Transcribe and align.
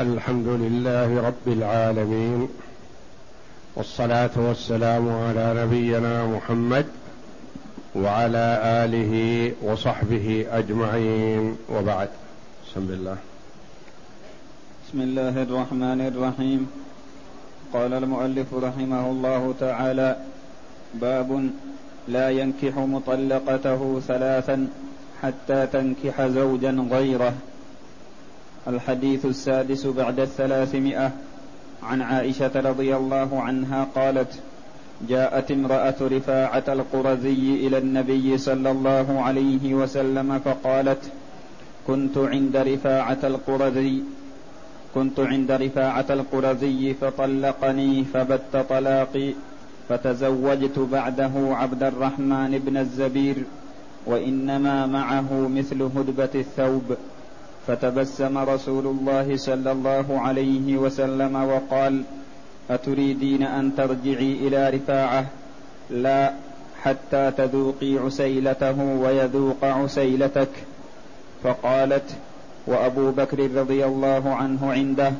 الحمد 0.00 0.48
لله 0.48 1.20
رب 1.20 1.46
العالمين 1.46 2.48
والصلاة 3.76 4.30
والسلام 4.36 5.08
على 5.08 5.54
نبينا 5.64 6.26
محمد 6.26 6.86
وعلى 7.96 8.60
آله 8.64 9.12
وصحبه 9.62 10.46
أجمعين. 10.50 11.56
وبعد. 11.68 12.08
بسم 12.64 12.80
الله. 12.80 13.16
بسم 14.88 15.00
الله 15.00 15.42
الرحمن 15.42 16.00
الرحيم. 16.00 16.70
قال 17.72 17.92
المؤلف 17.92 18.54
رحمه 18.54 19.10
الله 19.10 19.54
تعالى 19.60 20.16
باب 20.94 21.50
لا 22.08 22.30
ينكح 22.30 22.78
مطلقته 22.78 24.00
ثلاثا 24.08 24.68
حتى 25.22 25.66
تنكح 25.66 26.26
زوجا 26.26 26.88
غيره. 26.90 27.34
الحديث 28.68 29.26
السادس 29.26 29.86
بعد 29.86 30.20
الثلاثمائة 30.20 31.10
عن 31.82 32.02
عائشة 32.02 32.50
رضي 32.56 32.96
الله 32.96 33.42
عنها 33.42 33.86
قالت 33.94 34.32
جاءت 35.08 35.50
امرأة 35.50 35.94
رفاعة 36.00 36.64
القرزي 36.68 37.66
إلى 37.66 37.78
النبي 37.78 38.38
صلى 38.38 38.70
الله 38.70 39.22
عليه 39.22 39.74
وسلم 39.74 40.38
فقالت 40.38 41.10
كنت 41.86 42.18
عند 42.18 42.56
رفاعة 42.56 43.18
القرزي 43.24 44.02
كنت 44.94 45.20
عند 45.20 45.50
رفاعة 45.52 46.06
القرزي 46.10 46.94
فطلقني 46.94 48.04
فبت 48.04 48.56
طلاقي 48.68 49.32
فتزوجت 49.88 50.78
بعده 50.78 51.32
عبد 51.36 51.82
الرحمن 51.82 52.58
بن 52.66 52.76
الزبير 52.76 53.36
وإنما 54.06 54.86
معه 54.86 55.48
مثل 55.48 55.82
هدبة 55.82 56.34
الثوب. 56.34 56.96
فتبسم 57.70 58.38
رسول 58.38 58.86
الله 58.86 59.36
صلى 59.36 59.72
الله 59.72 60.20
عليه 60.20 60.76
وسلم 60.76 61.34
وقال 61.36 62.02
أتريدين 62.70 63.42
أن 63.42 63.76
ترجعي 63.76 64.32
إلى 64.32 64.70
رفاعة؟ 64.70 65.26
لا 65.90 66.32
حتى 66.82 67.30
تذوقي 67.30 67.98
عسيلته 67.98 68.82
ويذوق 68.82 69.64
عسيلتك. 69.64 70.48
فقالت 71.42 72.10
وأبو 72.66 73.10
بكر 73.10 73.38
رضي 73.54 73.84
الله 73.84 74.34
عنه 74.34 74.72
عنده 74.72 75.12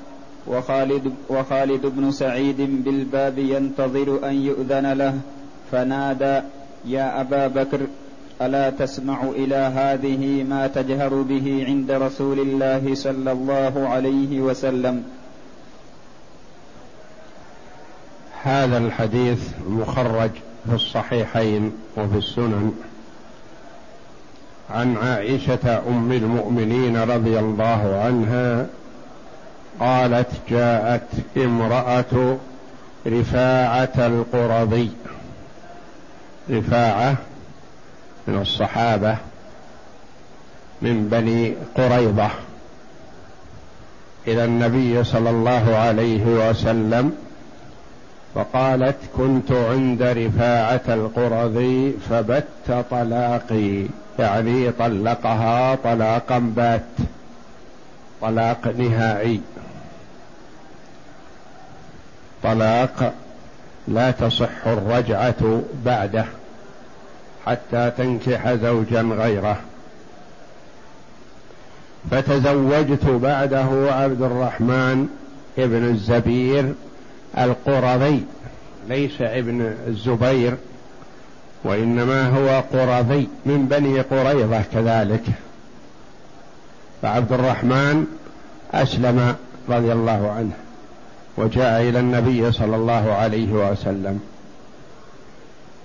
وخالد, 0.47 1.15
وخالد 1.29 1.87
بن 1.87 2.11
سعيد 2.11 2.85
بالباب 2.85 3.39
ينتظر 3.39 4.29
أن 4.29 4.35
يؤذن 4.35 4.93
له 4.93 5.15
فنادى 5.73 6.41
يا 6.85 7.21
أبا 7.21 7.47
بكر 7.47 7.81
ألا 8.41 8.71
تسمع 8.71 9.23
إلى 9.23 9.55
هذه 9.55 10.43
ما 10.43 10.67
تجهر 10.67 11.15
به 11.15 11.65
عند 11.67 11.91
رسول 11.91 12.41
الله 12.41 12.95
صلى 12.95 13.33
الله 13.33 13.89
عليه 13.89 14.41
وسلم. 14.41 15.05
هذا 18.43 18.79
الحديث 18.79 19.49
مخرج 19.69 20.31
في 20.69 20.75
الصحيحين 20.75 21.73
وفي 21.97 22.19
السنن. 22.19 22.73
عن 24.71 24.97
عائشة 24.97 25.83
أم 25.89 26.13
المؤمنين 26.13 26.97
رضي 26.97 27.39
الله 27.39 28.03
عنها 28.05 28.67
قالت 29.81 30.31
جاءت 30.51 31.09
امرأة 31.37 32.37
رفاعة 33.07 34.07
القرظي 34.07 34.91
رفاعة 36.51 37.17
من 38.27 38.41
الصحابة 38.41 39.17
من 40.83 41.09
بني 41.09 41.55
قريضة. 41.77 42.29
إلى 44.29 44.45
النبي 44.45 45.05
صلى 45.05 45.31
الله 45.31 45.77
عليه 45.77 46.25
وسلم 46.25 47.13
فقالت 48.35 48.97
كنت 49.17 49.53
عند 49.53 50.03
رفاعة 50.03 50.81
القرظي 50.89 51.93
فبت 52.11 52.85
طلاقي. 52.91 53.87
يعني 54.19 54.71
طلقها 54.71 55.75
طلاقا 55.75 56.39
بات 56.39 56.83
طلاق 58.21 58.67
نهائي. 58.79 59.41
طلاق 62.43 63.15
لا 63.89 64.11
تصح 64.11 64.67
الرجعة 64.67 65.63
بعده. 65.85 66.25
حتى 67.51 67.93
تنكح 67.99 68.53
زوجا 68.53 69.03
غيره. 69.03 69.61
فتزوجت 72.11 73.05
بعده 73.05 73.95
عبد 73.95 74.23
الرحمن 74.23 75.09
ابن 75.59 75.85
الزبير 75.85 76.75
القرظي 77.39 78.21
ليس 78.89 79.21
ابن 79.21 79.75
الزبير 79.87 80.55
وإنما 81.65 82.29
هو 82.29 82.63
قرظي 82.73 83.29
من 83.47 83.67
بني 83.71 84.01
قريظة 84.01 84.63
كذلك. 84.73 85.25
فعبد 87.03 87.33
الرحمن 87.33 88.07
أسلم 88.73 89.37
رضي 89.69 89.93
الله 89.93 90.31
عنه 90.31 90.53
وجاء 91.37 91.83
إلى 91.83 92.01
النبي 92.01 92.53
صلى 92.53 92.77
الله 92.77 93.13
عليه 93.13 93.53
وسلم. 93.53 94.21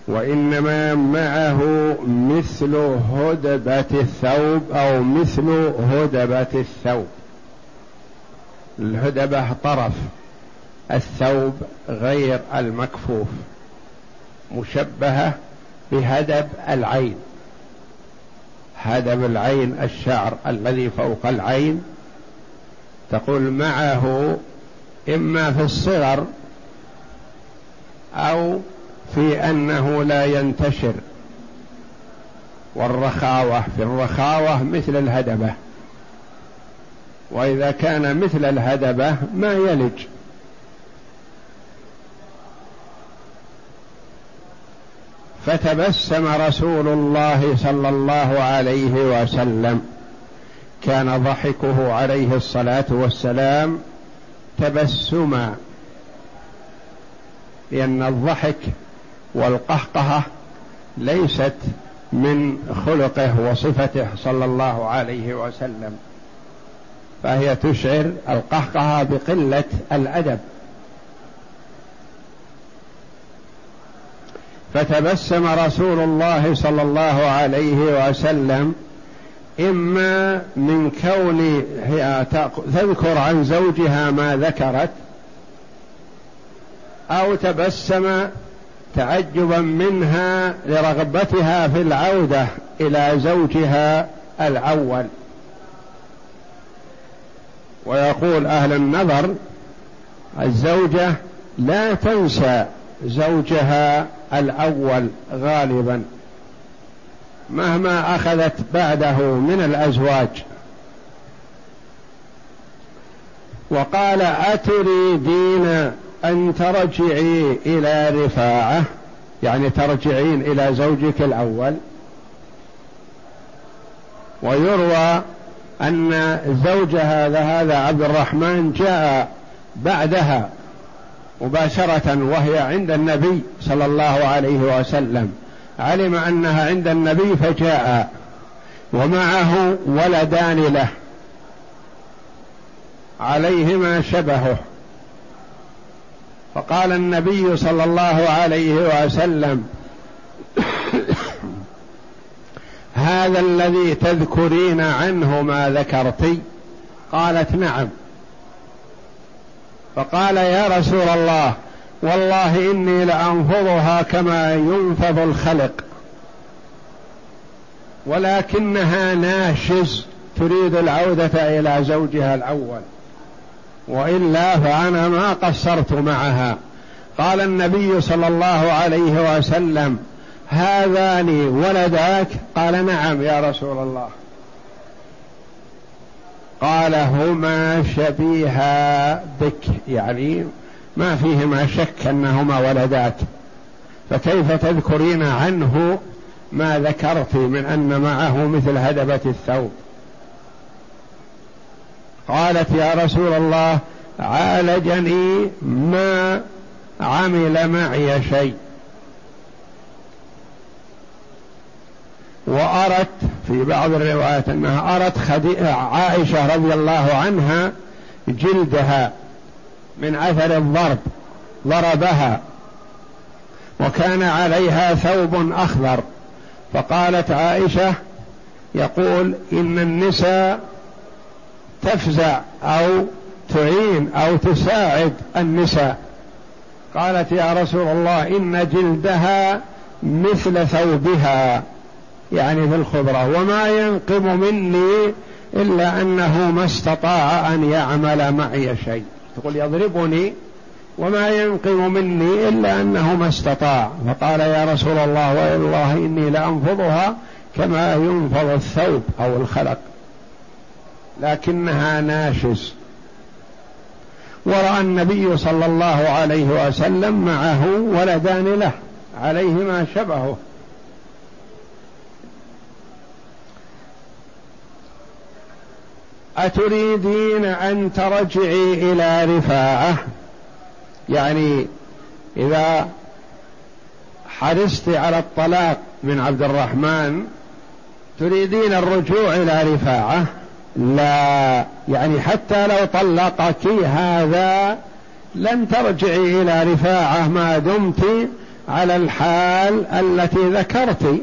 وإنما 0.07 0.95
معه 0.95 1.61
مثل 2.07 2.75
هدبة 3.13 3.85
الثوب 4.01 4.71
أو 4.71 5.03
مثل 5.03 5.49
هدبة 5.91 6.47
الثوب. 6.53 7.07
الهدبة 8.79 9.53
طرف 9.63 9.93
الثوب 10.91 11.53
غير 11.89 12.39
المكفوف 12.55 13.27
مشبهة 14.55 15.33
بهدب 15.91 16.47
العين. 16.69 17.16
هدب 18.77 19.25
العين 19.25 19.77
الشعر 19.81 20.37
الذي 20.47 20.89
فوق 20.89 21.25
العين. 21.25 21.83
تقول 23.11 23.41
معه 23.41 24.37
إما 25.09 25.51
في 25.51 25.61
الصغر 25.61 26.25
أو 28.16 28.59
في 29.16 29.50
أنه 29.50 30.03
لا 30.03 30.26
ينتشر 30.26 30.94
والرخاوة 32.76 33.62
في 33.78 33.84
الرخاوة 33.84 34.64
مثل 34.64 34.96
الهدبة. 34.96 35.53
وإذا 37.31 37.72
كان 37.72 38.20
مثل 38.20 38.46
الهدبة 38.46 39.16
ما 39.34 39.53
يلج. 39.53 40.06
فتبسم 45.46 46.28
رسول 46.28 46.88
الله 46.88 47.56
صلى 47.56 47.90
الله 47.90 48.40
عليه 48.40 49.22
وسلم. 49.24 49.82
كان 50.84 51.24
ضحكه 51.24 51.94
عليه 51.94 52.36
الصلاة 52.36 52.86
والسلام 52.90 53.80
تبسما 54.58 55.56
لأن 57.72 58.03
الضحك 58.03 58.56
والقهقهة 59.35 60.23
ليست 60.97 61.53
من 62.13 62.57
خلقه 62.85 63.40
وصفته 63.40 64.07
صلى 64.23 64.46
الله 64.46 64.85
عليه 64.85 65.34
وسلم 65.34 65.97
فهي 67.23 67.56
تشعر 67.56 68.12
القهقهة 68.29 69.03
بقلة 69.03 69.63
الأدب. 69.91 70.40
فتبسم 74.73 75.47
رسول 75.47 76.00
الله 76.00 76.56
صلى 76.56 76.81
الله 76.81 77.25
عليه 77.25 78.09
وسلم 78.09 78.75
إما 79.59 80.41
من 80.56 80.91
كون 81.02 81.63
هي 81.84 82.25
تذكر 82.73 83.17
عن 83.17 83.44
زوجها 83.44 84.12
ما 84.12 84.35
ذكرت 84.35 84.90
أو 87.11 87.35
تبسم 87.35 88.28
تعجبا 88.96 89.58
منها 89.59 90.53
لرغبتها 90.66 91.68
في 91.68 91.82
العودة 91.82 92.47
إلى 92.82 93.14
زوجها 93.20 94.08
الأول. 94.42 95.06
ويقول 97.86 98.46
أهل 98.46 98.74
النظر 98.74 99.36
الزوجة 100.42 101.14
لا 101.58 101.94
تنسى 101.94 102.66
زوجها 103.06 104.08
الأول 104.34 105.08
غالبا. 105.34 106.03
مهما 107.50 108.16
أخذت 108.16 108.53
بعده 108.74 109.18
من 109.22 109.62
الأزواج. 109.66 110.44
وقال 113.70 114.22
اتريدين 114.22 115.92
أن 116.29 116.53
ترجعي 116.59 117.59
إلى 117.66 118.25
رفاعة 118.25 118.83
يعني 119.43 119.69
ترجعين 119.69 120.41
إلى 120.41 120.75
زوجك 120.75 121.22
الأول. 121.22 121.73
ويروى 124.43 125.22
أن 125.81 126.39
زوج 126.66 126.95
هذا 126.95 127.39
هذا 127.39 127.77
عبد 127.77 128.01
الرحمن 128.01 128.73
جاء 128.73 129.31
بعدها 129.75 130.49
مباشرة 131.41 132.17
وهي 132.23 132.59
عند 132.59 132.91
النبي 132.91 133.41
صلى 133.61 133.85
الله 133.85 134.03
عليه 134.03 134.79
وسلم. 134.79 135.33
علم 135.79 136.16
أنها 136.16 136.69
عند 136.69 136.87
النبي 136.87 137.35
فجاء 137.35 138.09
ومعه 138.93 139.75
ولدان 139.85 140.73
له. 140.73 140.87
عليهما 143.19 144.01
شبهه. 144.01 144.57
فقال 146.55 146.91
النبي 146.91 147.57
صلى 147.57 147.84
الله 147.84 148.29
عليه 148.29 149.05
وسلم 149.05 149.67
هذا 152.96 153.40
الذي 153.40 153.96
تذكرين 153.96 154.81
عنه 154.81 155.41
ما 155.41 155.69
ذكرت 155.69 156.37
قالت 157.11 157.55
نعم. 157.55 157.87
فقال 159.96 160.37
يا 160.37 160.78
رسول 160.78 161.09
الله 161.09 161.53
والله 162.02 162.72
إني 162.72 163.05
لأنفضها 163.05 164.01
كما 164.01 164.53
ينفض 164.53 165.19
الخلق. 165.19 165.72
ولكنها 168.05 169.16
ناشز 169.16 170.05
تريد 170.35 170.75
العودة 170.75 171.59
إلى 171.59 171.84
زوجها 171.84 172.35
الأول. 172.35 172.81
وإلا 173.87 174.59
فأنا 174.59 175.09
ما 175.09 175.34
قصرت 175.34 175.93
معها. 175.93 176.58
قال 177.17 177.41
النبي 177.41 178.02
صلى 178.02 178.28
الله 178.28 178.72
عليه 178.72 179.37
وسلم 179.37 179.97
هذان 180.47 181.29
ولداك؟ 181.47 182.28
قال 182.55 182.85
نعم 182.85 183.22
يا 183.22 183.49
رسول 183.49 183.78
الله. 183.78 184.08
قال 186.61 186.96
هما 186.96 187.84
شبيها 187.96 189.14
بك. 189.41 189.66
يعني 189.87 190.46
ما 190.97 191.16
فيهما 191.16 191.67
شك 191.67 192.08
أنهما 192.08 192.59
ولداك. 192.59 193.16
فكيف 194.09 194.52
تذكرين 194.52 195.23
عنه 195.23 195.99
ما 196.52 196.79
ذكرت 196.79 197.35
من 197.35 197.66
أن 197.66 198.02
معه 198.02 198.47
مثل 198.47 198.78
هدبة 198.78 199.20
الثوب؟ 199.26 199.72
قالت 202.27 202.72
يا 202.72 202.93
رسول 202.93 203.33
الله 203.33 203.79
عالجني 204.19 205.49
ما 205.61 206.41
عمل 207.01 207.67
معي 207.69 208.23
شيء. 208.23 208.53
وأرت 212.47 213.07
في 213.47 213.63
بعض 213.63 213.91
الروايات 213.91 214.49
أنها 214.49 214.95
أرت 214.95 215.17
عائشة 215.61 216.55
رضي 216.55 216.73
الله 216.73 217.13
عنها 217.13 217.72
جلدها 218.27 219.11
من 219.97 220.16
أثر 220.16 220.57
الضرب 220.57 220.97
ضربها 221.67 222.41
وكان 223.79 224.23
عليها 224.23 224.95
ثوب 224.95 225.51
أخضر. 225.51 225.99
فقالت 226.73 227.31
عائشة 227.31 227.93
يقول 228.75 229.35
إن 229.53 229.79
النساء 229.79 230.59
تفزع 231.85 232.40
أو 232.64 233.05
تعين 233.53 234.09
أو 234.16 234.35
تساعد 234.35 235.14
النساء. 235.37 235.97
قالت 236.96 237.32
يا 237.32 237.53
رسول 237.53 237.87
الله 237.87 238.28
إن 238.28 238.67
جلدها 238.73 239.61
مثل 240.03 240.67
ثوبها 240.67 241.64
يعني 242.32 242.70
في 242.70 242.76
الخضرة 242.76 243.40
وما 243.40 243.67
ينقم 243.70 244.40
مني 244.40 245.14
إلا 245.53 246.02
أنه 246.02 246.52
ما 246.52 246.66
استطاع 246.66 247.53
أن 247.53 247.72
يعمل 247.72 248.34
معي 248.34 248.76
شيء. 248.85 249.03
تقول 249.37 249.55
يضربني 249.55 250.34
وما 250.97 251.29
ينقم 251.29 251.93
مني 251.93 252.49
إلا 252.49 252.82
أنه 252.82 253.16
ما 253.16 253.28
استطاع. 253.28 253.91
فقال 254.08 254.40
يا 254.40 254.73
رسول 254.73 254.97
الله 254.97 255.52
والله 255.52 255.93
إني 255.93 256.29
لأنفضها 256.29 257.15
كما 257.55 257.96
ينفض 257.96 258.50
الثوب 258.50 259.03
أو 259.20 259.36
الخلق. 259.36 259.77
لكنها 261.22 262.01
ناشز. 262.01 262.74
ورأى 264.46 264.82
النبي 264.82 265.38
صلى 265.38 265.65
الله 265.65 265.86
عليه 266.10 266.67
وسلم 266.67 267.25
معه 267.25 267.67
ولدان 267.79 268.60
له 268.60 268.72
عليهما 269.22 269.86
شبهه. 269.96 270.38
أتريدين 276.38 277.46
أن 277.46 277.94
ترجعي 277.94 278.91
إلى 278.91 279.38
رفاعة؟ 279.38 279.98
يعني 281.10 281.68
إذا 282.38 282.89
حرصت 284.29 284.89
على 284.89 285.20
الطلاق 285.20 285.77
من 286.03 286.20
عبد 286.20 286.41
الرحمن 286.41 287.27
تريدين 288.20 288.74
الرجوع 288.74 289.36
إلى 289.36 289.74
رفاعة؟ 289.74 290.25
لا 290.77 291.65
يعني 291.88 292.22
حتى 292.22 292.67
لو 292.67 292.86
طلقك 292.93 293.67
هذا 293.86 294.77
لن 295.36 295.67
ترجعي 295.67 296.41
إلى 296.41 296.74
رفاعة 296.74 297.27
ما 297.27 297.57
دمت 297.57 298.05
على 298.69 298.95
الحال 298.95 299.86
التي 299.88 300.50
ذكرت. 300.50 301.22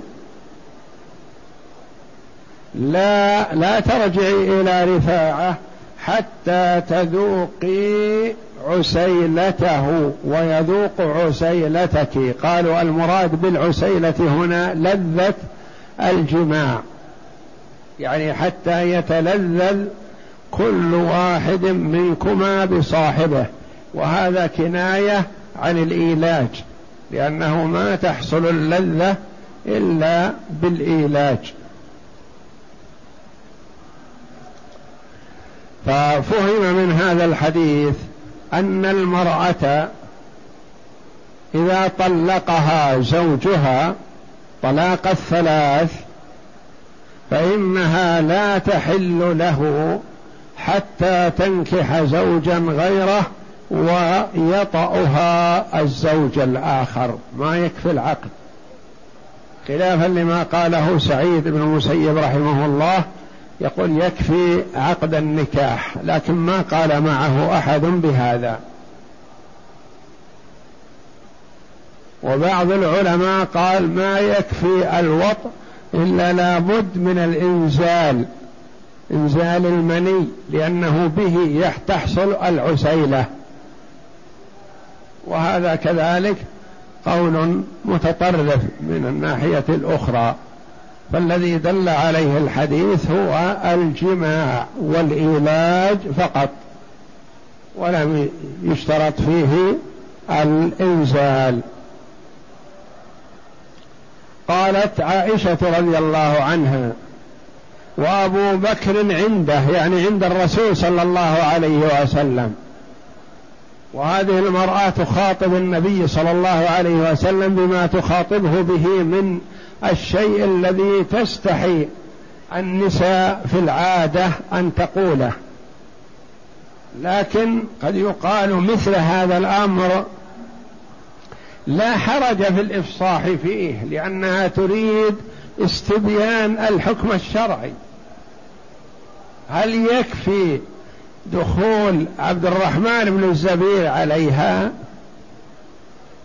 لا 2.74 3.54
لا 3.54 3.80
ترجعي 3.80 4.60
إلى 4.60 4.96
رفاعة 4.96 5.56
حتى 6.04 6.82
تذوقي 6.88 8.34
عسيلته 8.68 10.12
ويذوق 10.24 11.00
عسيلتك. 11.00 12.36
قالوا 12.42 12.82
المراد 12.82 13.42
بالعسيلة 13.42 14.14
هنا 14.18 14.74
لذة 14.74 15.34
الجماع. 16.00 16.80
يعني 18.00 18.34
حتى 18.34 18.90
يتلذذ 18.90 19.84
كل 20.50 20.94
واحد 20.94 21.64
منكما 21.64 22.64
بصاحبه. 22.64 23.46
وهذا 23.94 24.46
كناية 24.46 25.26
عن 25.56 25.78
الإيلاج 25.78 26.64
لأنه 27.10 27.64
ما 27.64 27.96
تحصل 27.96 28.46
اللذة 28.46 29.16
إلا 29.66 30.32
بالإيلاج. 30.50 31.52
ففهم 35.86 36.74
من 36.74 36.92
هذا 36.92 37.24
الحديث 37.24 37.94
أن 38.52 38.84
المرأة 38.84 39.88
إذا 41.54 41.90
طلقها 41.98 43.00
زوجها 43.00 43.94
طلاق 44.62 45.06
الثلاث 45.06 45.92
فإنها 47.32 48.20
لا 48.20 48.58
تحل 48.58 49.38
له 49.38 50.00
حتى 50.56 51.30
تنكح 51.38 52.02
زوجا 52.02 52.58
غيره 52.58 53.26
ويطأها 53.70 55.64
الزوج 55.80 56.38
الآخر. 56.38 57.18
ما 57.36 57.56
يكفي 57.56 57.90
العقد. 57.90 58.28
خلافا 59.68 60.06
لما 60.06 60.42
قاله 60.42 60.98
سعيد 60.98 61.44
بن 61.48 61.60
المسيب 61.60 62.18
رحمه 62.18 62.66
الله 62.66 63.04
يقول 63.60 64.02
يكفي 64.02 64.62
عقد 64.74 65.14
النكاح 65.14 65.94
لكن 66.04 66.32
ما 66.32 66.62
قال 66.70 67.00
معه 67.00 67.58
أحد 67.58 67.80
بهذا. 67.80 68.60
وبعض 72.22 72.70
العلماء 72.70 73.44
قال 73.44 73.94
ما 73.94 74.18
يكفي 74.18 75.00
الوطء 75.00 75.50
إلا 75.94 76.32
لابد 76.32 76.98
من 76.98 77.18
الإنزال 77.18 78.24
إنزال 79.12 79.66
المني 79.66 80.28
لأنه 80.50 81.06
به 81.16 81.70
تحصل 81.86 82.34
العسيلة. 82.44 83.24
وهذا 85.26 85.74
كذلك 85.74 86.36
قول 87.06 87.62
متطرف 87.84 88.62
من 88.80 89.06
الناحية 89.08 89.64
الأخرى. 89.68 90.34
فالذي 91.12 91.58
دل 91.58 91.88
عليه 91.88 92.38
الحديث 92.38 93.10
هو 93.10 93.56
الجماع 93.64 94.66
والعلاج 94.80 95.98
فقط 96.16 96.48
ولم 97.76 98.28
يشترط 98.62 99.20
فيه 99.20 99.76
الإنزال. 100.30 101.60
قالت 104.48 105.00
عائشة 105.00 105.58
رضي 105.78 105.98
الله 105.98 106.36
عنها 106.40 106.92
وأبو 107.96 108.56
بكر 108.56 109.14
عنده 109.14 109.60
يعني 109.60 110.06
عند 110.06 110.24
الرسول 110.24 110.76
صلى 110.76 111.02
الله 111.02 111.38
عليه 111.52 112.02
وسلم. 112.02 112.54
وهذه 113.92 114.38
المرأة 114.38 114.88
تخاطب 114.88 115.54
النبي 115.54 116.08
صلى 116.08 116.30
الله 116.30 116.48
عليه 116.48 117.12
وسلم 117.12 117.54
بما 117.54 117.86
تخاطبه 117.86 118.62
به 118.62 118.86
من 118.88 119.40
الشيء 119.90 120.44
الذي 120.44 121.04
تستحي 121.04 121.88
النساء 122.56 123.46
في 123.50 123.58
العادة 123.58 124.30
أن 124.52 124.72
تقوله. 124.76 125.32
لكن 127.02 127.62
قد 127.82 127.96
يقال 127.96 128.54
مثل 128.54 128.94
هذا 128.94 129.38
الأمر 129.38 130.04
لا 131.66 131.96
حرج 131.96 132.42
في 132.42 132.60
الإفصاح 132.60 133.22
فيه 133.42 133.84
لأنها 133.84 134.48
تريد 134.48 135.14
استبيان 135.60 136.58
الحكم 136.58 137.12
الشرعي. 137.12 137.72
هل 139.50 139.74
يكفي 139.74 140.60
دخول 141.26 142.06
عبد 142.18 142.46
الرحمن 142.46 143.04
بن 143.04 143.30
الزبير 143.30 143.86
عليها 143.86 144.72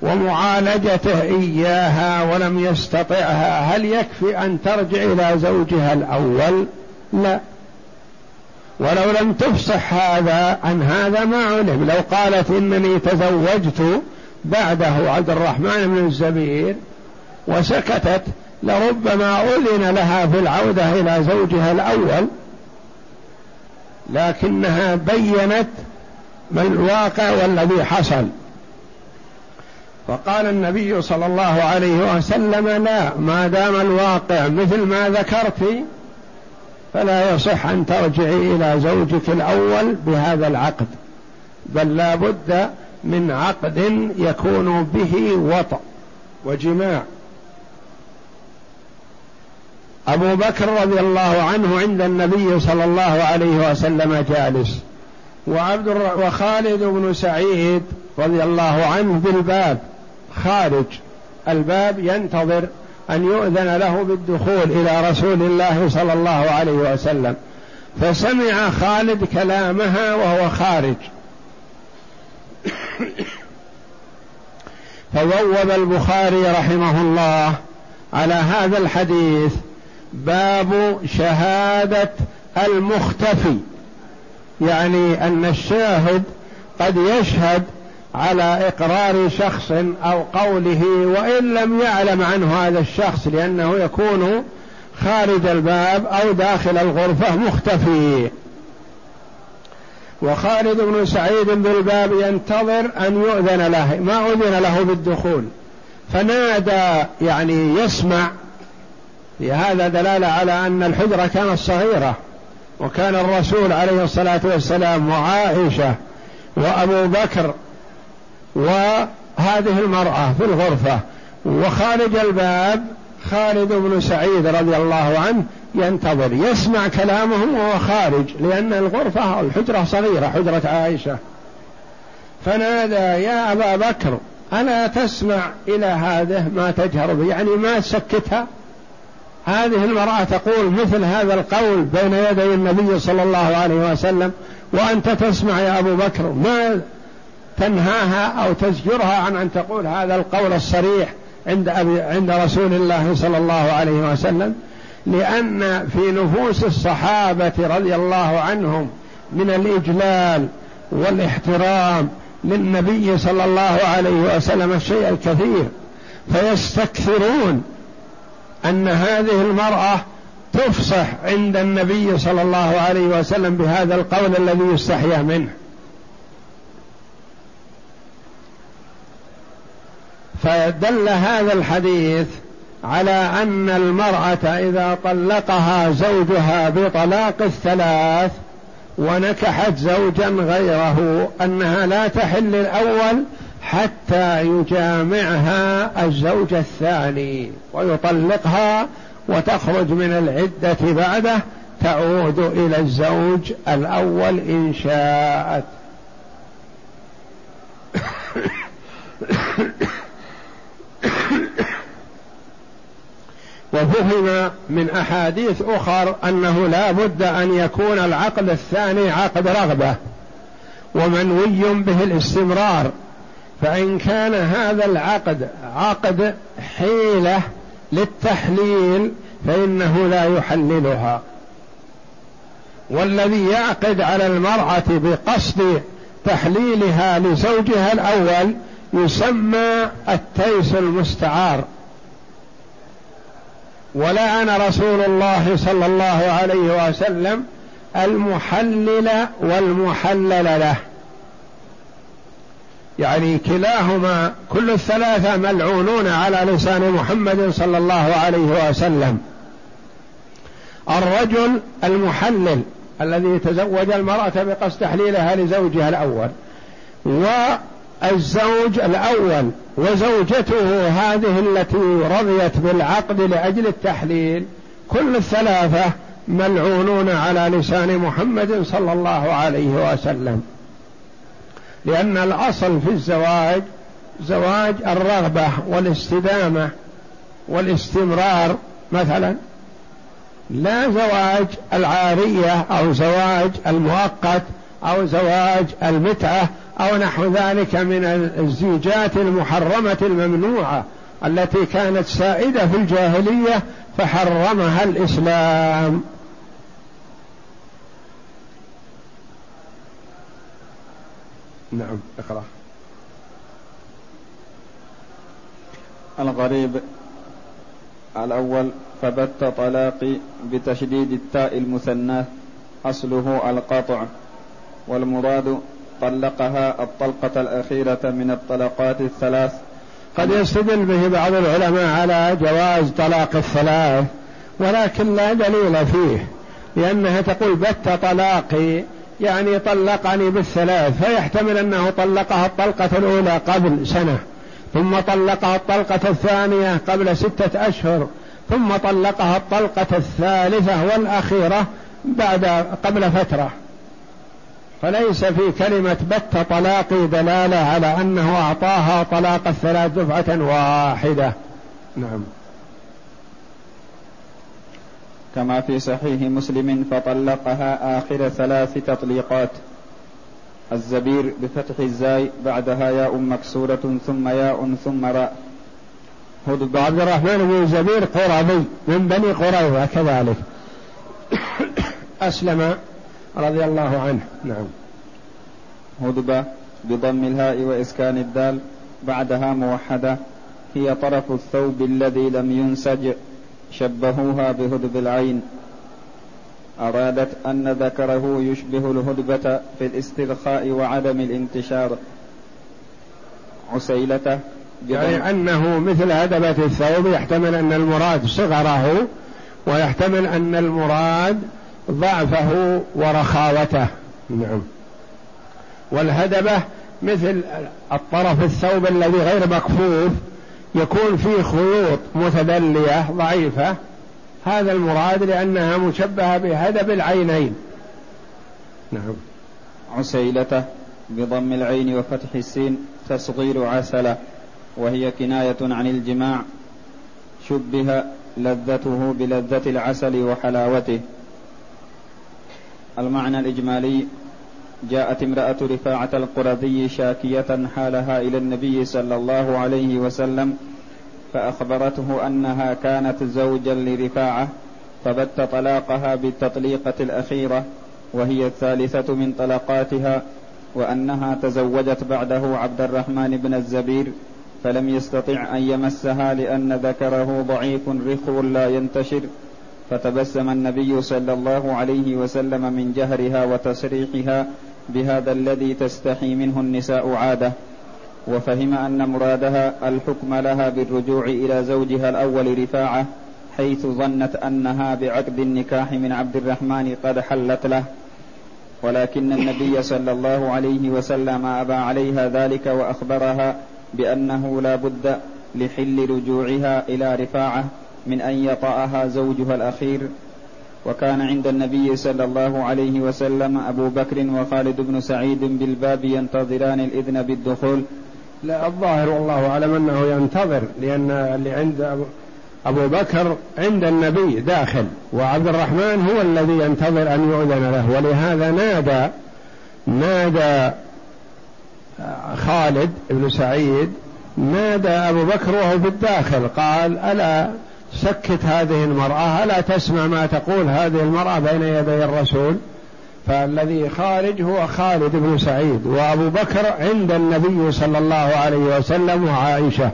ومعالجته 0.02 1.22
إياها 1.22 2.34
ولم 2.34 2.60
يستطعها؟ 2.60 3.60
هل 3.60 3.86
يكفي 3.86 4.38
أن 4.38 4.58
ترجع 4.66 5.04
إلى 5.04 5.40
زوجها 5.40 5.94
الأول؟ 5.94 6.66
لا. 7.14 7.40
ولو 8.80 9.12
لم 9.22 9.34
تفصح 9.34 9.94
هذا 9.94 10.60
عن 10.64 10.82
هذا 10.84 11.26
ما 11.26 11.46
علم. 11.46 11.90
لو 11.90 12.18
قالت 12.18 12.50
إنني 12.50 13.00
تزوجت 13.00 14.02
بعده 14.52 15.12
عبد 15.12 15.30
الرحمن 15.30 15.88
بن 15.88 16.06
الزبير 16.08 16.76
وسكتت 17.48 18.24
لربما 18.64 19.44
أذن 19.44 19.96
لها 19.96 20.28
في 20.28 20.40
العودة 20.40 20.92
إلى 20.92 21.24
زوجها 21.24 21.72
الأول 21.72 22.28
لكنها 24.14 24.96
بينت 24.96 25.68
ما 26.52 26.62
الواقع 26.62 27.32
والذي 27.32 27.84
حصل. 27.84 28.28
فقال 30.08 30.46
النبي 30.46 31.02
صلى 31.02 31.26
الله 31.26 31.64
عليه 31.64 32.16
وسلم 32.16 32.68
لا 32.68 33.18
ما 33.18 33.48
دام 33.48 33.76
الواقع 33.82 34.48
مثل 34.48 34.80
ما 34.80 35.10
ذكرت 35.10 35.84
فلا 36.94 37.36
يصح 37.36 37.66
أن 37.66 37.86
ترجعي 37.86 38.56
إلى 38.56 38.80
زوجك 38.80 39.30
الأول 39.30 39.96
بهذا 40.06 40.48
العقد 40.48 40.88
بل 41.66 41.98
لا 41.98 42.16
بد 42.16 42.70
من 43.08 43.32
عقد 43.32 43.78
يكون 44.18 44.84
به 44.84 45.32
وطأ. 45.34 45.80
وجماع. 46.46 47.04
أبو 50.08 50.36
بكر 50.36 50.82
رضي 50.82 51.00
الله 51.00 51.42
عنه 51.54 51.80
عند 51.80 52.02
النبي 52.02 52.60
صلى 52.60 52.84
الله 52.84 53.02
عليه 53.02 53.72
وسلم 53.72 54.26
جالس 54.30 54.80
وعبد 55.48 55.88
وخالد 56.18 56.84
بن 56.84 57.14
سعيد 57.14 57.84
رضي 58.20 58.44
الله 58.44 58.86
عنه 58.86 59.22
بالباب 59.26 59.78
خارج. 60.44 60.86
الباب 61.48 62.00
ينتظر 62.00 62.68
أن 63.10 63.26
يؤذن 63.26 63.78
له 63.78 64.04
بالدخول 64.04 64.72
إلى 64.72 65.10
رسول 65.10 65.42
الله 65.42 65.90
صلى 65.90 66.14
الله 66.14 66.30
عليه 66.30 66.94
وسلم 66.94 67.36
فسمع 68.02 68.70
خالد 68.70 69.24
كلامها 69.24 70.16
وهو 70.16 70.50
خارج. 70.50 70.96
فبوب 75.14 75.72
البخاري 75.76 76.42
رحمه 76.42 77.02
الله 77.02 77.54
على 78.14 78.34
هذا 78.34 78.78
الحديث 78.78 79.54
باب 80.14 81.00
شهادة 81.18 82.12
المختفي. 82.66 83.58
يعني 84.62 85.28
أن 85.28 85.46
الشاهد 85.46 86.24
قد 86.80 86.98
يشهد 86.98 87.64
على 88.16 88.44
إقرار 88.44 89.30
شخص 89.30 89.72
أو 90.04 90.24
قوله 90.34 90.84
وإن 90.86 91.54
لم 91.54 91.82
يعلم 91.82 92.22
عنه 92.22 92.56
هذا 92.56 92.80
الشخص 92.80 93.28
لأنه 93.28 93.76
يكون 93.76 94.44
خارج 95.04 95.46
الباب 95.46 96.06
أو 96.06 96.32
داخل 96.32 96.78
الغرفة 96.78 97.36
مختفي. 97.36 98.30
وخالد 100.22 100.82
بن 100.82 101.06
سعيد 101.06 101.48
بالباب 101.48 102.12
ينتظر 102.14 102.90
أن 103.08 103.22
يؤذن 103.22 103.68
له 103.68 104.00
ما 104.04 104.28
أذن 104.28 104.60
له 104.60 104.84
بالدخول. 104.84 105.44
فنادى 106.14 107.08
يعني 107.22 107.80
يسمع 107.80 108.32
هذا 109.42 109.88
دلالة 109.88 110.28
على 110.28 110.68
أن 110.68 110.84
الحجرة 110.84 111.28
كانت 111.28 111.60
صغيرة 111.60 112.16
وكان 112.80 113.16
الرسول 113.16 113.72
عليه 113.72 114.04
الصلاة 114.04 114.42
والسلام 114.44 115.10
وعائشة 115.10 115.96
وأبو 116.58 117.08
بكر 117.08 117.54
وهذه 118.56 119.80
المرأة 119.80 120.34
في 120.38 120.46
الغرفة 120.46 121.00
وخارج 121.46 122.16
الباب 122.16 122.86
خالد 123.32 123.74
بن 123.74 124.02
سعيد 124.02 124.48
رضي 124.48 124.78
الله 124.78 125.20
عنه 125.28 125.44
ينتظر 125.84 126.34
يسمع 126.34 126.88
كلامهم 126.88 127.56
وهو 127.56 127.80
خارج 127.80 128.26
لأن 128.40 128.74
الغرفة 128.74 129.40
الحجرة 129.40 129.84
صغيرة 129.84 130.28
حجرة 130.28 130.62
عائشة. 130.66 131.18
فنادى 132.46 133.24
يا 133.24 133.52
أبا 133.52 133.76
بكر 133.76 134.18
ألا 134.54 134.88
تسمع 134.88 135.52
إلى 135.68 135.86
هذه 135.86 136.50
ما 136.56 136.72
تجهر 136.72 137.14
به؟ 137.14 137.28
يعني 137.28 137.50
ما 137.50 137.80
تسكتها 137.80 138.48
هذه 139.46 139.86
المرأة 139.86 140.24
تقول 140.24 140.72
مثل 140.72 141.04
هذا 141.04 141.34
القول 141.34 141.82
بين 141.82 142.14
يدي 142.14 142.54
النبي 142.54 143.00
صلى 143.00 143.24
الله 143.24 143.56
عليه 143.58 143.92
وسلم 143.92 144.32
وأنت 144.74 145.10
تسمع 145.10 145.60
يا 145.60 145.80
أبو 145.80 145.96
بكر 145.96 146.24
ما 146.24 146.82
تنهاها 147.58 148.46
أو 148.46 148.54
تزجرها 148.54 149.16
عن 149.16 149.36
أن 149.36 149.52
تقول 149.52 149.88
هذا 149.88 150.16
القول 150.16 150.54
الصريح 150.54 151.14
عند 151.48 151.70
أبي 151.70 152.02
عند 152.02 152.32
رسول 152.32 152.74
الله 152.74 153.16
صلى 153.16 153.38
الله 153.38 153.54
عليه 153.54 154.12
وسلم؟ 154.12 154.56
لأن 155.08 155.88
في 155.94 156.12
نفوس 156.12 156.64
الصحابة 156.64 157.54
رضي 157.60 157.96
الله 157.96 158.40
عنهم 158.40 158.90
من 159.34 159.50
الإجلال 159.50 160.48
والاحترام 160.92 162.10
للنبي 162.44 163.18
صلى 163.18 163.46
الله 163.46 163.80
عليه 163.96 164.36
وسلم 164.36 164.74
الشيء 164.74 165.10
الكثير 165.10 165.68
فيستكثرون 166.34 167.64
أن 168.66 168.88
هذه 168.88 169.42
المرأة 169.42 170.00
تفصح 170.54 171.08
عند 171.24 171.58
النبي 171.58 172.18
صلى 172.18 172.42
الله 172.42 172.82
عليه 172.88 173.20
وسلم 173.20 173.56
بهذا 173.56 173.96
القول 173.96 174.36
الذي 174.36 174.64
يستحيا 174.74 175.22
منه. 175.22 175.50
فدل 180.44 181.10
هذا 181.10 181.54
الحديث 181.54 182.28
على 182.84 183.30
أن 183.42 183.70
المرأة 183.70 184.48
إذا 184.60 184.98
طلقها 185.04 185.92
زوجها 185.92 186.70
بطلاق 186.70 187.42
الثلاث 187.42 188.32
ونكحت 188.98 189.78
زوجا 189.78 190.28
غيره 190.28 191.30
أنها 191.42 191.86
لا 191.86 192.08
تحل 192.08 192.56
الأول 192.56 193.24
حتى 193.62 194.42
يجامعها 194.46 195.92
الزوج 196.06 196.54
الثاني 196.54 197.52
ويطلقها 197.74 198.88
وتخرج 199.30 199.90
من 199.90 200.12
العدة 200.12 200.94
بعده 200.94 201.40
تعود 201.84 202.40
إلى 202.40 202.80
الزوج 202.80 203.54
الأول 203.68 204.40
إن 204.40 204.74
شاءت. 204.84 205.64
وفهم 213.82 214.52
من 214.70 214.90
أحاديث 214.90 215.62
أخر 215.62 216.16
أنه 216.24 216.68
لا 216.68 216.92
بد 216.92 217.24
أن 217.24 217.54
يكون 217.54 218.00
العقد 218.00 218.50
الثاني 218.50 219.12
عقد 219.12 219.48
رغبة 219.48 219.96
ومنوي 220.96 221.74
به 221.74 222.04
الاستمرار 222.04 222.92
فإن 223.62 223.98
كان 223.98 224.34
هذا 224.34 224.86
العقد 224.86 225.50
عقد 225.76 226.36
حيلة 226.78 227.42
للتحليل 227.92 229.12
فإنه 229.48 230.08
لا 230.08 230.38
يحللها. 230.38 231.22
والذي 232.90 233.50
يعقد 233.50 234.02
على 234.02 234.28
المرأة 234.28 234.84
بقصد 234.90 235.82
تحليلها 236.26 237.20
لزوجها 237.20 237.94
الأول 237.94 238.56
يسمى 238.94 239.90
التيس 240.10 240.74
المستعار. 240.74 241.64
ولعن 243.98 244.50
رسول 244.68 245.02
الله 245.02 245.56
صلى 245.56 245.86
الله 245.86 246.38
عليه 246.42 246.90
وسلم 246.90 247.44
المحلل 247.96 249.10
والمحلل 249.42 250.44
له. 250.60 250.76
يعني 253.00 253.38
كلاهما 253.38 254.34
كل 254.50 254.72
الثلاثة 254.72 255.38
ملعونون 255.38 256.08
على 256.08 256.52
لسان 256.52 256.92
محمد 256.92 257.50
صلى 257.50 257.78
الله 257.78 258.14
عليه 258.26 258.70
وسلم. 258.70 259.20
الرجل 260.90 261.60
المحلل 261.84 262.62
الذي 263.02 263.28
يتزوج 263.28 263.92
المرأة 263.92 264.34
بقصد 264.36 264.80
تحليلها 264.80 265.36
لزوجها 265.36 265.90
الأول 265.90 266.30
الزوج 268.04 268.80
الأول 268.80 269.52
وزوجته 269.78 270.88
هذه 270.88 271.40
التي 271.40 272.02
رضيت 272.20 272.58
بالعقد 272.58 273.22
لأجل 273.22 273.68
التحليل 273.68 274.46
كل 274.88 275.16
الثلاثة 275.16 275.92
ملعونون 276.28 277.10
على 277.10 277.58
لسان 277.58 277.98
محمد 277.98 278.64
صلى 278.64 278.94
الله 278.94 279.34
عليه 279.34 279.94
وسلم. 279.94 280.42
لأن 281.86 282.18
الأصل 282.18 282.82
في 282.82 282.92
الزواج 282.92 283.62
زواج 284.28 284.76
الرغبة 284.88 285.48
والاستدامة 285.68 286.70
والاستمرار 287.48 288.56
مثلا. 288.92 289.36
لا 290.50 290.90
زواج 290.92 291.48
العارية 291.74 292.66
أو 292.72 292.94
زواج 292.94 293.52
المؤقت 293.68 294.44
أو 294.84 295.06
زواج 295.06 295.66
المتعة 295.84 296.50
أو 296.80 296.98
نحو 296.98 297.26
ذلك 297.26 297.76
من 297.76 298.06
الزيجات 298.38 299.18
المحرمة 299.18 299.98
الممنوعة 300.02 300.86
التي 301.26 301.66
كانت 301.66 302.08
سائدة 302.08 302.68
في 302.68 302.78
الجاهلية 302.78 303.64
فحرمها 303.98 304.84
الإسلام. 304.84 306.04
نعم 311.72 312.00
اقرأ. 312.20 312.44
الغريب 316.20 316.82
الأول 318.18 318.70
فبت 319.02 319.54
طلاقي 319.58 320.16
بتشديد 320.52 321.12
التاء 321.12 321.58
المثناه 321.58 322.26
أصله 322.86 323.50
القطع 323.50 324.06
والمراد 324.88 325.60
طلقها 326.02 326.84
الطلقة 326.84 327.42
الأخيرة 327.42 328.00
من 328.04 328.32
الطلقات 328.32 329.02
الثلاث. 329.02 329.52
قد 330.18 330.32
يستدل 330.32 330.86
به 330.86 331.08
بعض 331.08 331.34
العلماء 331.34 332.00
على 332.00 332.38
جواز 332.42 332.92
طلاق 332.92 333.36
الثلاث 333.36 334.06
ولكن 334.60 335.16
لا 335.16 335.34
دليل 335.34 335.86
فيه 335.86 336.28
لأنها 336.76 337.22
تقول 337.22 337.56
بت 337.56 337.90
طلاقي 338.02 338.84
يعني 339.22 339.60
طلقني 339.60 340.30
بالثلاث 340.30 341.04
فيحتمل 341.04 341.58
أنه 341.58 341.90
طلقها 341.90 342.46
الطلقة 342.46 342.98
الأولى 342.98 343.42
قبل 343.48 343.88
سنة 343.88 344.18
ثم 344.74 345.00
طلقها 345.00 345.56
الطلقة 345.56 346.10
الثانية 346.10 346.82
قبل 346.88 347.18
ستة 347.18 347.68
أشهر 347.68 348.08
ثم 348.50 348.78
طلقها 348.78 349.38
الطلقة 349.38 349.98
الثالثة 349.98 350.86
والأخيرة 350.86 351.66
بعد 352.06 352.46
قبل 352.84 353.12
فترة. 353.12 353.52
فليس 354.82 355.26
في 355.26 355.52
كلمة 355.52 355.98
بت 356.12 356.38
طلاقي 356.50 357.08
دلالة 357.08 357.58
على 357.58 358.02
أنه 358.02 358.36
أعطاها 358.36 359.04
طلاق 359.04 359.48
الثلاث 359.48 359.92
دفعة 359.92 360.42
واحدة. 360.42 361.34
نعم. 361.96 362.24
كما 365.36 365.62
في 365.62 365.80
صحيح 365.80 366.22
مسلم 366.22 366.86
فطلقها 366.92 367.98
آخر 367.98 368.30
ثلاث 368.30 368.74
تطليقات. 368.74 369.50
الزبير 370.72 371.34
بفتح 371.42 371.80
الزاي 371.80 372.32
بعدها 372.46 372.90
ياء 372.90 373.18
مكسورة 373.18 373.98
ثم 374.08 374.28
ياء 374.28 374.76
ثم 374.86 375.06
راء. 375.06 375.36
هدب 376.48 376.78
عبد 376.78 377.00
الرحمن 377.00 377.38
بن 377.38 377.64
الزبير 377.64 378.06
قرظي 378.06 378.64
من 378.88 379.08
بني 379.08 379.32
قريظة 379.32 379.86
كذلك. 379.86 380.36
أسلم. 382.22 382.78
رضي 383.38 383.66
الله 383.66 384.00
عنه. 384.00 384.20
نعم. 384.44 384.68
هدبة 386.02 386.44
بضم 386.84 387.24
الهاء 387.24 387.62
وإسكان 387.62 388.18
الدال 388.18 388.60
بعدها 389.04 389.54
موحدة 389.54 390.18
هي 390.76 390.96
طرف 390.96 391.32
الثوب 391.32 391.82
الذي 391.82 392.30
لم 392.30 392.52
ينسج 392.52 393.14
شبهوها 393.72 394.52
بهدب 394.52 394.98
العين. 394.98 395.42
أرادت 396.80 397.30
أن 397.46 397.72
ذكره 397.72 398.42
يشبه 398.42 398.92
الهدبة 398.92 399.60
في 399.80 399.86
الاسترخاء 399.86 400.70
وعدم 400.70 401.22
الانتشار. 401.22 401.98
عسيلته 403.74 404.40
يعني 404.90 405.30
أنه 405.30 405.80
مثل 405.80 406.12
هدبة 406.12 406.66
الثوب 406.66 407.08
يحتمل 407.08 407.56
أن 407.56 407.74
المراد 407.74 408.26
صغره 408.26 409.08
ويحتمل 409.68 410.26
أن 410.26 410.56
المراد 410.56 411.40
ضعفه 411.92 412.82
ورخاوته. 412.96 413.88
نعم. 414.30 414.62
والهدبة 415.92 416.62
مثل 417.02 417.42
الطرف 417.92 418.44
الثوب 418.44 418.86
الذي 418.88 419.18
غير 419.18 419.48
مكفوف 419.48 420.12
يكون 420.76 421.18
فيه 421.18 421.42
خيوط 421.42 422.00
متدلية 422.16 423.12
ضعيفة. 423.12 423.76
هذا 424.46 424.72
المراد 424.72 425.24
لأنها 425.24 425.78
مشبهة 425.78 426.38
بهدب 426.38 426.90
العينين. 426.90 427.56
نعم. 428.92 429.14
عسيلته 429.98 430.64
بضم 431.10 431.54
العين 431.54 431.98
وفتح 431.98 432.36
السين 432.36 432.78
تصغير 433.10 433.66
عسلة 433.66 434.18
وهي 434.78 435.12
كناية 435.12 435.58
عن 435.62 435.88
الجماع 435.88 436.42
شبه 437.50 438.04
لذته 438.38 439.16
بلذة 439.20 439.70
العسل 439.70 440.24
وحلاوته. 440.24 441.00
المعنى 443.00 443.40
الإجمالي 443.40 444.06
جاءت 444.90 445.24
امرأة 445.24 445.58
رفاعة 445.62 446.10
القرظي 446.14 446.90
شاكية 446.90 447.68
حالها 447.76 448.22
إلى 448.22 448.38
النبي 448.38 448.86
صلى 448.86 449.16
الله 449.16 449.58
عليه 449.58 449.98
وسلم 449.98 450.58
فأخبرته 451.34 452.28
أنها 452.28 452.74
كانت 452.74 453.24
زوجا 453.24 453.74
لرفاعة 453.74 454.48
فبت 455.06 455.42
طلاقها 455.52 456.16
بالتطليقة 456.16 456.94
الأخيرة 457.00 457.64
وهي 458.14 458.48
الثالثة 458.48 459.14
من 459.14 459.34
طلقاتها 459.34 460.22
وأنها 460.76 461.36
تزوجت 461.42 462.04
بعده 462.04 462.58
عبد 462.58 462.82
الرحمن 462.82 463.38
بن 463.38 463.54
الزبير 463.54 464.12
فلم 464.64 464.90
يستطع 464.90 465.58
أن 465.58 465.62
يمسها 465.62 466.34
لأن 466.34 466.74
ذكره 466.74 467.46
ضعيف 467.48 467.82
رخو 467.90 468.42
لا 468.42 468.68
ينتشر. 468.70 469.22
فتبسم 469.90 470.50
النبي 470.50 471.02
صلى 471.02 471.34
الله 471.34 471.74
عليه 471.74 472.16
وسلم 472.16 472.74
من 472.74 472.94
جهرها 472.96 473.46
وتصريحها 473.46 474.48
بهذا 474.90 475.32
الذي 475.32 475.74
تستحي 475.74 476.36
منه 476.36 476.60
النساء 476.60 477.10
عادة. 477.10 477.52
وفهم 478.28 478.74
أن 478.74 479.10
مرادها 479.10 479.90
الحكم 479.90 480.36
لها 480.36 480.70
بالرجوع 480.70 481.26
إلى 481.26 481.64
زوجها 481.64 482.10
الأول 482.10 482.60
رفاعة 482.60 483.06
حيث 483.58 483.86
ظنت 483.86 484.36
أنها 484.36 484.96
بعقد 484.96 485.40
النكاح 485.40 485.92
من 485.92 486.12
عبد 486.12 486.36
الرحمن 486.36 486.96
قد 487.04 487.20
حلت 487.20 487.68
له. 487.68 487.84
ولكن 488.84 489.34
النبي 489.34 489.84
صلى 489.84 490.12
الله 490.12 490.50
عليه 490.52 490.90
وسلم 490.90 491.46
أبى 491.46 491.74
عليها 491.74 492.30
ذلك 492.30 492.66
وأخبرها 492.66 493.56
بأنه 493.94 494.62
لا 494.62 494.76
بد 494.76 495.18
لحل 495.56 496.10
رجوعها 496.10 496.84
إلى 496.90 497.16
رفاعة 497.16 497.66
من 498.08 498.22
أن 498.22 498.46
يطأها 498.46 499.08
زوجها 499.08 499.56
الأخير 499.56 500.00
وكان 500.86 501.22
عند 501.22 501.48
النبي 501.48 501.96
صلى 501.96 502.24
الله 502.24 502.64
عليه 502.64 503.00
وسلم 503.00 503.58
أبو 503.58 503.90
بكر 503.90 504.28
وخالد 504.30 504.82
بن 504.82 505.02
سعيد 505.02 505.40
بالباب 505.40 506.06
ينتظران 506.06 506.80
الإذن 506.80 507.22
بالدخول. 507.22 507.82
لا 508.44 508.68
الظاهر 508.68 509.10
والله 509.10 509.48
أعلم 509.48 509.76
أنه 509.76 510.06
ينتظر 510.06 510.62
لأن 510.82 511.12
اللي 511.12 511.52
عند 511.52 512.06
أبو 512.66 512.88
بكر 512.88 513.36
عند 513.58 513.84
النبي 513.84 514.40
داخل 514.40 514.86
وعبد 515.14 515.48
الرحمن 515.48 516.10
هو 516.10 516.22
الذي 516.22 516.66
ينتظر 516.66 517.14
أن 517.14 517.30
يؤذن 517.30 517.72
له. 517.72 517.90
ولهذا 517.96 518.52
نادى 518.52 519.14
نادى 519.88 520.76
خالد 522.38 522.90
بن 523.10 523.30
سعيد 523.30 523.94
نادى 524.38 524.90
أبو 524.90 525.26
بكر 525.26 525.56
وهو 525.56 525.80
في 525.80 525.88
الداخل 525.88 526.48
قال 526.48 526.98
ألا 526.98 527.50
سكت 528.02 528.46
هذه 528.46 528.84
المرأة 528.84 529.44
ألا 529.44 529.62
تسمع 529.62 530.08
ما 530.08 530.26
تقول 530.26 530.68
هذه 530.68 531.02
المرأة 531.02 531.40
بين 531.40 531.62
يدي 531.62 532.04
الرسول؟ 532.04 532.56
فالذي 533.28 533.90
خارج 533.90 534.42
هو 534.42 534.68
خالد 534.68 535.16
بن 535.16 535.38
سعيد 535.38 535.86
وأبو 535.86 536.30
بكر 536.30 536.66
عند 536.80 537.12
النبي 537.12 537.72
صلى 537.72 537.98
الله 537.98 538.16
عليه 538.16 538.78
وسلم 538.78 539.24
وعائشة. 539.24 539.92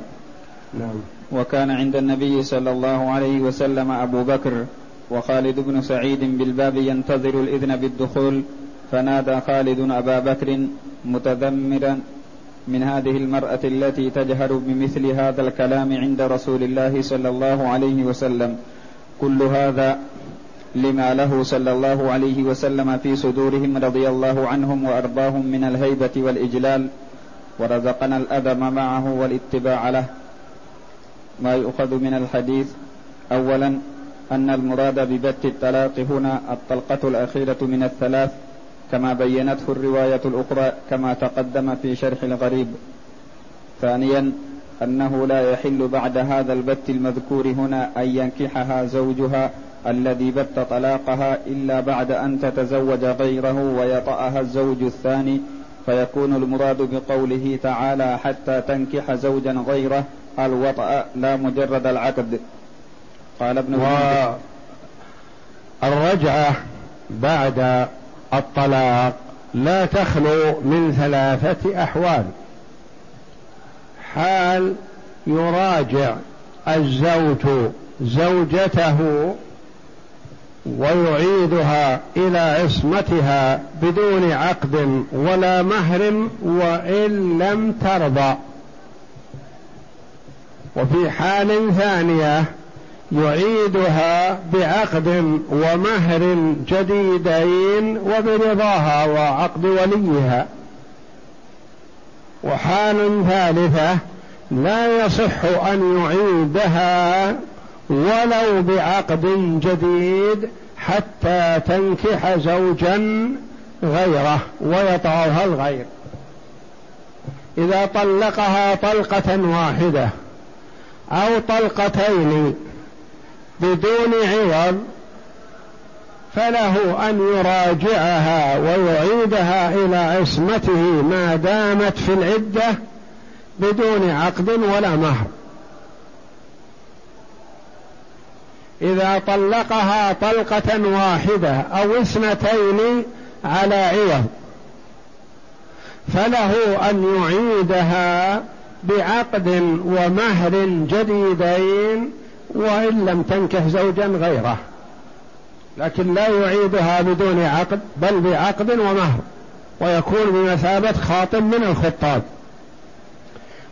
نعم. 0.79 0.95
وكان 1.31 1.71
عند 1.71 1.95
النبي 1.95 2.43
صلى 2.43 2.71
الله 2.71 3.11
عليه 3.11 3.39
وسلم 3.39 3.91
أبو 3.91 4.23
بكر 4.23 4.65
وخالد 5.11 5.59
بن 5.59 5.81
سعيد 5.81 6.37
بالباب 6.37 6.75
ينتظر 6.75 7.29
الإذن 7.29 7.75
بالدخول 7.75 8.41
فنادى 8.91 9.39
خالد 9.47 9.91
أبا 9.91 10.19
بكر 10.19 10.67
متذمرا 11.05 11.99
من 12.67 12.83
هذه 12.83 13.17
المرأة 13.17 13.59
التي 13.63 14.09
تجهر 14.09 14.53
بمثل 14.53 15.05
هذا 15.05 15.41
الكلام 15.41 15.93
عند 15.93 16.21
رسول 16.21 16.63
الله 16.63 17.01
صلى 17.01 17.29
الله 17.29 17.67
عليه 17.67 18.03
وسلم. 18.03 18.57
كل 19.21 19.43
هذا 19.43 19.99
لما 20.75 21.13
له 21.13 21.43
صلى 21.43 21.71
الله 21.71 22.11
عليه 22.11 22.43
وسلم 22.43 22.97
في 22.97 23.15
صدورهم 23.15 23.77
رضي 23.77 24.09
الله 24.09 24.47
عنهم 24.47 24.83
وأرضاهم 24.83 25.45
من 25.45 25.63
الهيبة 25.63 26.11
والإجلال 26.17 26.87
ورزقنا 27.59 28.17
الأدب 28.17 28.59
معه 28.59 29.13
والاتباع 29.13 29.89
له. 29.89 30.05
ما 31.39 31.55
يؤخذ 31.55 31.95
من 31.95 32.13
الحديث 32.13 32.67
اولا 33.31 33.77
أن 34.31 34.49
المراد 34.49 34.99
ببت 34.99 35.45
الطلاق 35.45 35.99
هنا 35.99 36.41
الطلقة 36.51 37.07
الأخيرة 37.07 37.57
من 37.61 37.83
الثلاث 37.83 38.31
كما 38.93 39.13
بينته 39.13 39.71
الرواية 39.71 40.21
الأخرى 40.25 40.71
كما 40.89 41.13
تقدم 41.13 41.75
في 41.81 41.95
شرح 41.95 42.23
الغريب. 42.23 42.67
ثانيا 43.81 44.31
أنه 44.83 45.27
لا 45.27 45.51
يحل 45.51 45.87
بعد 45.87 46.17
هذا 46.17 46.53
البت 46.53 46.89
المذكور 46.89 47.47
هنا 47.47 47.89
أن 47.97 48.03
ينكحها 48.03 48.85
زوجها 48.85 49.51
الذي 49.87 50.31
بت 50.31 50.59
طلاقها 50.69 51.37
إلا 51.47 51.79
بعد 51.79 52.11
أن 52.11 52.41
تتزوج 52.41 53.05
غيره 53.05 53.77
ويطأها 53.77 54.39
الزوج 54.39 54.83
الثاني. 54.83 55.41
فيكون 55.85 56.35
المراد 56.35 56.77
بقوله 56.81 57.59
تعالى 57.63 58.17
حتى 58.17 58.61
تنكح 58.61 59.13
زوجا 59.13 59.51
غيره 59.67 60.03
الوطأ 60.39 61.05
لا 61.15 61.35
مجرد 61.35 61.87
العقد. 61.87 62.39
قال 63.39 63.57
ابن 63.57 63.75
والرجعة 65.83 66.55
بعد 67.09 67.87
الطلاق 68.33 69.13
لا 69.53 69.85
تخلو 69.85 70.61
من 70.61 70.95
ثلاثة 70.97 71.83
أحوال. 71.83 72.23
حال 74.13 74.75
يراجع 75.27 76.15
الزوج 76.67 77.71
زوجته 78.01 78.97
ويعيدها 80.65 81.99
إلى 82.17 82.39
عصمتها 82.39 83.61
بدون 83.81 84.31
عقد 84.31 85.03
ولا 85.11 85.61
مهر 85.61 86.27
وإن 86.41 87.39
لم 87.39 87.71
ترضى. 87.71 88.35
وفي 90.75 91.09
حال 91.09 91.75
ثانية 91.77 92.45
يعيدها 93.13 94.39
بعقد 94.53 95.07
ومهر 95.51 96.35
جديدين 96.67 97.97
وبرضاها 97.97 99.05
وعقد 99.05 99.65
وليها. 99.65 100.47
وحال 102.43 103.25
ثالثة 103.29 103.97
لا 104.51 105.05
يصح 105.05 105.67
أن 105.67 105.97
يعيدها 105.97 107.29
ولو 107.89 108.61
بعقد 108.61 109.25
جديد 109.63 110.49
حتى 110.77 111.59
تنكح 111.67 112.37
زوجا 112.37 113.29
غيره 113.83 114.39
ويطعها 114.61 115.45
الغير. 115.45 115.85
إذا 117.57 117.85
طلقها 117.85 118.75
طلقة 118.75 119.39
واحدة 119.41 120.09
أو 121.11 121.39
طلقتين 121.47 122.55
بدون 123.59 124.13
عوض 124.23 124.83
فله 126.35 127.09
أن 127.09 127.19
يراجعها 127.19 128.57
ويعيدها 128.57 129.75
إلى 129.75 129.97
عصمته 129.97 130.81
ما 131.01 131.35
دامت 131.35 131.97
في 131.97 132.13
العدة 132.13 132.75
بدون 133.59 134.09
عقد 134.09 134.49
ولا 134.49 134.95
مهر. 134.95 135.25
إذا 138.81 139.21
طلقها 139.27 140.13
طلقة 140.13 140.87
واحدة 140.87 141.61
أو 141.61 142.01
اثنتين 142.01 143.03
على 143.45 143.75
عوض 143.75 144.25
فله 146.13 146.89
أن 146.89 147.15
يعيدها 147.15 148.43
بعقد 148.83 149.47
ومهر 149.85 150.65
جديدين 150.65 152.11
وإن 152.55 153.05
لم 153.05 153.21
تنكح 153.21 153.67
زوجا 153.67 154.05
غيره. 154.05 154.57
لكن 155.77 156.13
لا 156.13 156.27
يعيدها 156.27 157.01
بدون 157.01 157.39
عقد 157.39 157.79
بل 157.97 158.19
بعقد 158.19 158.71
ومهر 158.71 159.19
ويكون 159.79 160.31
بمثابة 160.31 160.91
خاطب 160.91 161.43
من 161.43 161.63
الخطاب. 161.63 162.21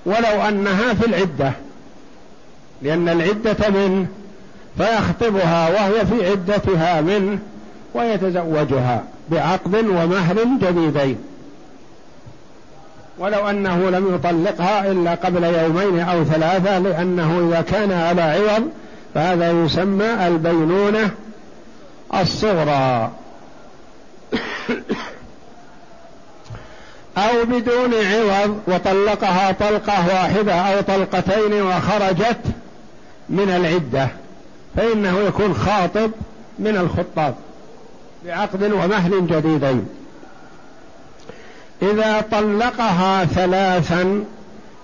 ولو 0.05 0.41
أنها 0.47 0.93
في 0.93 1.05
العدة 1.05 1.51
لأن 2.81 3.09
العدة 3.09 3.69
منه 3.69 4.07
فيخطبها 4.77 5.69
وهي 5.69 6.05
في 6.05 6.29
عدتها 6.29 7.01
منه 7.01 7.39
ويتزوجها 7.93 9.03
بعقد 9.29 9.75
ومهر 9.75 10.35
جديدين. 10.61 11.17
ولو 13.21 13.49
أنه 13.49 13.89
لم 13.89 14.15
يطلقها 14.15 14.91
إلا 14.91 15.15
قبل 15.15 15.43
يومين 15.43 15.99
أو 15.99 16.23
ثلاثة 16.23 16.79
لأنه 16.79 17.49
إذا 17.49 17.61
كان 17.61 17.91
على 17.91 18.21
عوض 18.21 18.69
فهذا 19.13 19.51
يسمى 19.51 20.27
البينونة 20.27 21.11
الصغرى. 22.21 23.11
أو 27.17 27.45
بدون 27.45 27.93
عوض 27.93 28.59
وطلقها 28.67 29.51
طلقة 29.51 30.07
واحدة 30.07 30.53
أو 30.53 30.81
طلقتين 30.81 31.61
وخرجت 31.61 32.41
من 33.29 33.49
العدة 33.49 34.07
فإنه 34.75 35.19
يكون 35.19 35.53
خاطب 35.53 36.11
من 36.59 36.77
الخطاب 36.77 37.35
بعقد 38.25 38.63
ومهل 38.63 39.27
جديدين. 39.27 40.00
إذا 41.81 42.23
طلقها 42.31 43.25
ثلاثا 43.25 44.23